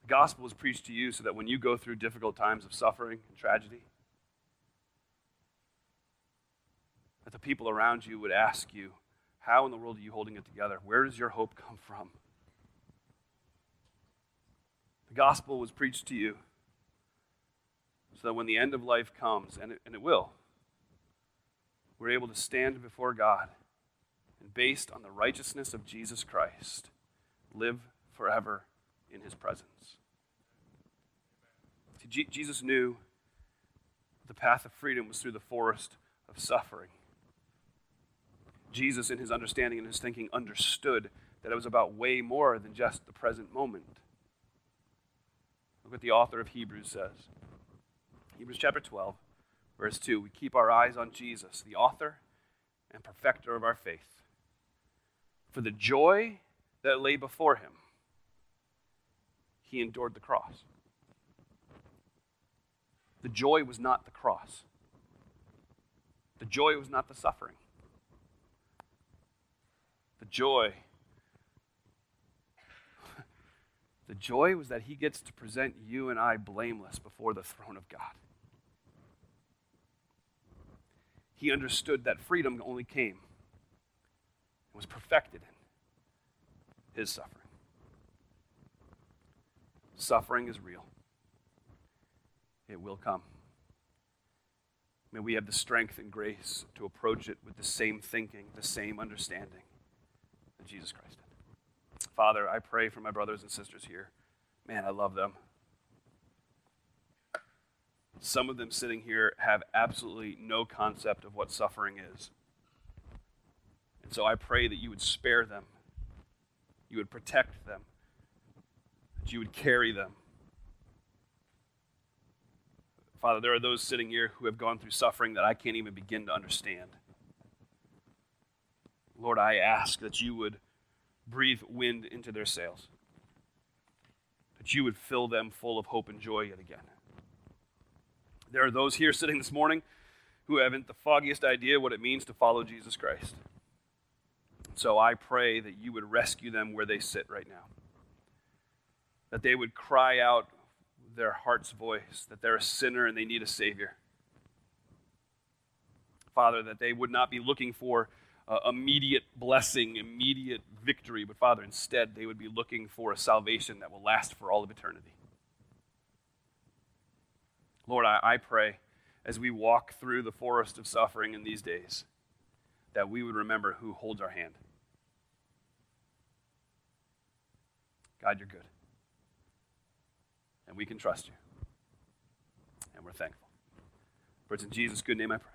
The 0.00 0.08
gospel 0.08 0.46
is 0.46 0.54
preached 0.54 0.86
to 0.86 0.94
you 0.94 1.12
so 1.12 1.24
that 1.24 1.34
when 1.34 1.46
you 1.46 1.58
go 1.58 1.76
through 1.76 1.96
difficult 1.96 2.36
times 2.36 2.64
of 2.64 2.72
suffering 2.72 3.18
and 3.28 3.36
tragedy, 3.36 3.82
that 7.24 7.32
the 7.32 7.38
people 7.38 7.68
around 7.68 8.06
you 8.06 8.18
would 8.18 8.30
ask 8.30 8.72
you, 8.74 8.92
How 9.40 9.64
in 9.64 9.70
the 9.70 9.76
world 9.76 9.98
are 9.98 10.02
you 10.02 10.12
holding 10.12 10.36
it 10.36 10.44
together? 10.44 10.78
Where 10.84 11.04
does 11.04 11.18
your 11.18 11.30
hope 11.30 11.54
come 11.54 11.78
from? 11.78 12.10
The 15.08 15.14
gospel 15.14 15.58
was 15.58 15.70
preached 15.70 16.06
to 16.08 16.14
you 16.14 16.36
so 18.14 18.28
that 18.28 18.34
when 18.34 18.46
the 18.46 18.58
end 18.58 18.74
of 18.74 18.82
life 18.82 19.12
comes, 19.18 19.58
and 19.60 19.72
it, 19.72 19.80
and 19.84 19.94
it 19.94 20.02
will, 20.02 20.30
we're 21.98 22.10
able 22.10 22.28
to 22.28 22.34
stand 22.34 22.82
before 22.82 23.14
God 23.14 23.48
and, 24.40 24.52
based 24.52 24.90
on 24.90 25.02
the 25.02 25.10
righteousness 25.10 25.74
of 25.74 25.86
Jesus 25.86 26.24
Christ, 26.24 26.90
live 27.54 27.80
forever 28.12 28.64
in 29.12 29.20
his 29.20 29.34
presence. 29.34 29.96
See, 32.00 32.08
G- 32.08 32.28
Jesus 32.30 32.62
knew 32.62 32.96
the 34.26 34.34
path 34.34 34.64
of 34.64 34.72
freedom 34.72 35.06
was 35.08 35.18
through 35.18 35.32
the 35.32 35.40
forest 35.40 35.96
of 36.28 36.38
suffering. 36.38 36.88
Jesus, 38.74 39.08
in 39.10 39.18
his 39.18 39.30
understanding 39.30 39.78
and 39.78 39.86
his 39.86 39.98
thinking, 39.98 40.28
understood 40.32 41.08
that 41.42 41.52
it 41.52 41.54
was 41.54 41.64
about 41.64 41.94
way 41.94 42.20
more 42.20 42.58
than 42.58 42.74
just 42.74 43.06
the 43.06 43.12
present 43.12 43.54
moment. 43.54 43.98
Look 45.82 45.92
what 45.92 46.00
the 46.00 46.10
author 46.10 46.40
of 46.40 46.48
Hebrews 46.48 46.90
says. 46.90 47.28
Hebrews 48.36 48.58
chapter 48.58 48.80
12, 48.80 49.14
verse 49.78 49.98
2. 49.98 50.20
We 50.20 50.28
keep 50.30 50.54
our 50.54 50.70
eyes 50.70 50.96
on 50.96 51.12
Jesus, 51.12 51.62
the 51.66 51.76
author 51.76 52.16
and 52.92 53.02
perfecter 53.02 53.54
of 53.54 53.62
our 53.62 53.74
faith. 53.74 54.22
For 55.52 55.60
the 55.60 55.70
joy 55.70 56.40
that 56.82 57.00
lay 57.00 57.16
before 57.16 57.56
him, 57.56 57.72
he 59.62 59.80
endured 59.80 60.14
the 60.14 60.20
cross. 60.20 60.64
The 63.22 63.28
joy 63.28 63.64
was 63.64 63.78
not 63.78 64.04
the 64.04 64.10
cross, 64.10 64.64
the 66.38 66.44
joy 66.44 66.76
was 66.76 66.90
not 66.90 67.08
the 67.08 67.14
suffering. 67.14 67.54
The 70.24 70.30
joy 70.30 70.72
The 74.08 74.14
joy 74.14 74.56
was 74.56 74.68
that 74.68 74.82
he 74.82 74.94
gets 74.94 75.20
to 75.20 75.34
present 75.34 75.74
you 75.86 76.08
and 76.08 76.18
I 76.18 76.38
blameless 76.38 76.98
before 76.98 77.34
the 77.34 77.42
throne 77.42 77.76
of 77.76 77.86
God. 77.90 78.00
He 81.34 81.52
understood 81.52 82.04
that 82.04 82.20
freedom 82.20 82.62
only 82.64 82.84
came 82.84 83.18
and 83.18 84.74
was 84.74 84.86
perfected 84.86 85.42
in 86.94 87.00
his 87.02 87.10
suffering. 87.10 87.48
Suffering 89.96 90.48
is 90.48 90.58
real, 90.58 90.86
it 92.66 92.80
will 92.80 92.96
come. 92.96 93.20
May 95.12 95.20
we 95.20 95.34
have 95.34 95.44
the 95.44 95.52
strength 95.52 95.98
and 95.98 96.10
grace 96.10 96.64
to 96.76 96.86
approach 96.86 97.28
it 97.28 97.36
with 97.44 97.58
the 97.58 97.62
same 97.62 98.00
thinking, 98.00 98.46
the 98.56 98.62
same 98.62 98.98
understanding 98.98 99.64
Jesus 100.66 100.92
Christ. 100.92 101.18
Father, 102.16 102.48
I 102.48 102.58
pray 102.58 102.88
for 102.88 103.00
my 103.00 103.10
brothers 103.10 103.42
and 103.42 103.50
sisters 103.50 103.86
here. 103.88 104.10
Man, 104.66 104.84
I 104.84 104.90
love 104.90 105.14
them. 105.14 105.34
Some 108.20 108.48
of 108.48 108.56
them 108.56 108.70
sitting 108.70 109.02
here 109.02 109.34
have 109.38 109.62
absolutely 109.74 110.38
no 110.40 110.64
concept 110.64 111.24
of 111.24 111.34
what 111.34 111.50
suffering 111.50 111.96
is. 111.98 112.30
And 114.02 114.12
so 114.12 114.24
I 114.24 114.34
pray 114.34 114.68
that 114.68 114.76
you 114.76 114.90
would 114.90 115.00
spare 115.00 115.44
them, 115.44 115.64
you 116.88 116.98
would 116.98 117.10
protect 117.10 117.66
them, 117.66 117.82
that 119.20 119.32
you 119.32 119.40
would 119.40 119.52
carry 119.52 119.92
them. 119.92 120.12
Father, 123.20 123.40
there 123.40 123.54
are 123.54 123.60
those 123.60 123.82
sitting 123.82 124.10
here 124.10 124.32
who 124.36 124.46
have 124.46 124.58
gone 124.58 124.78
through 124.78 124.90
suffering 124.90 125.34
that 125.34 125.44
I 125.44 125.54
can't 125.54 125.76
even 125.76 125.94
begin 125.94 126.26
to 126.26 126.32
understand. 126.32 126.90
Lord, 129.24 129.38
I 129.38 129.56
ask 129.56 130.00
that 130.00 130.20
you 130.20 130.34
would 130.34 130.58
breathe 131.26 131.60
wind 131.66 132.04
into 132.04 132.30
their 132.30 132.44
sails. 132.44 132.88
That 134.58 134.74
you 134.74 134.84
would 134.84 134.98
fill 134.98 135.28
them 135.28 135.50
full 135.50 135.78
of 135.78 135.86
hope 135.86 136.10
and 136.10 136.20
joy 136.20 136.42
yet 136.42 136.60
again. 136.60 136.82
There 138.52 138.66
are 138.66 138.70
those 138.70 138.96
here 138.96 139.14
sitting 139.14 139.38
this 139.38 139.50
morning 139.50 139.80
who 140.46 140.58
haven't 140.58 140.88
the 140.88 140.94
foggiest 141.02 141.42
idea 141.42 141.80
what 141.80 141.94
it 141.94 142.02
means 142.02 142.26
to 142.26 142.34
follow 142.34 142.64
Jesus 142.64 142.98
Christ. 142.98 143.34
So 144.74 144.98
I 144.98 145.14
pray 145.14 145.58
that 145.58 145.78
you 145.80 145.90
would 145.94 146.10
rescue 146.10 146.50
them 146.50 146.74
where 146.74 146.84
they 146.84 146.98
sit 146.98 147.24
right 147.30 147.48
now. 147.48 147.64
That 149.30 149.42
they 149.42 149.54
would 149.54 149.74
cry 149.74 150.20
out 150.20 150.48
their 151.16 151.32
heart's 151.32 151.70
voice 151.70 152.26
that 152.28 152.42
they're 152.42 152.56
a 152.56 152.62
sinner 152.62 153.06
and 153.06 153.16
they 153.16 153.24
need 153.24 153.42
a 153.42 153.46
Savior. 153.46 153.94
Father, 156.34 156.62
that 156.64 156.78
they 156.78 156.92
would 156.92 157.10
not 157.10 157.30
be 157.30 157.40
looking 157.40 157.72
for 157.72 158.10
uh, 158.46 158.58
immediate 158.68 159.22
blessing, 159.36 159.96
immediate 159.96 160.60
victory, 160.84 161.24
but 161.24 161.36
Father, 161.36 161.62
instead 161.62 162.14
they 162.14 162.26
would 162.26 162.38
be 162.38 162.48
looking 162.48 162.88
for 162.88 163.12
a 163.12 163.16
salvation 163.16 163.80
that 163.80 163.90
will 163.90 164.02
last 164.02 164.34
for 164.34 164.52
all 164.52 164.62
of 164.62 164.70
eternity. 164.70 165.12
Lord, 167.86 168.06
I, 168.06 168.18
I 168.22 168.36
pray 168.36 168.78
as 169.24 169.38
we 169.38 169.50
walk 169.50 169.94
through 169.98 170.22
the 170.22 170.32
forest 170.32 170.78
of 170.78 170.86
suffering 170.86 171.34
in 171.34 171.44
these 171.44 171.62
days 171.62 172.04
that 172.92 173.08
we 173.08 173.22
would 173.22 173.34
remember 173.34 173.76
who 173.80 173.92
holds 173.92 174.20
our 174.20 174.30
hand. 174.30 174.54
God, 178.22 178.38
you're 178.38 178.48
good. 178.48 178.64
And 180.66 180.76
we 180.76 180.86
can 180.86 180.96
trust 180.96 181.26
you. 181.26 181.34
And 182.96 183.04
we're 183.04 183.12
thankful. 183.12 183.48
For 184.48 184.54
it's 184.54 184.64
in 184.64 184.70
Jesus' 184.70 185.02
good 185.02 185.18
name 185.18 185.32
I 185.32 185.38
pray. 185.38 185.53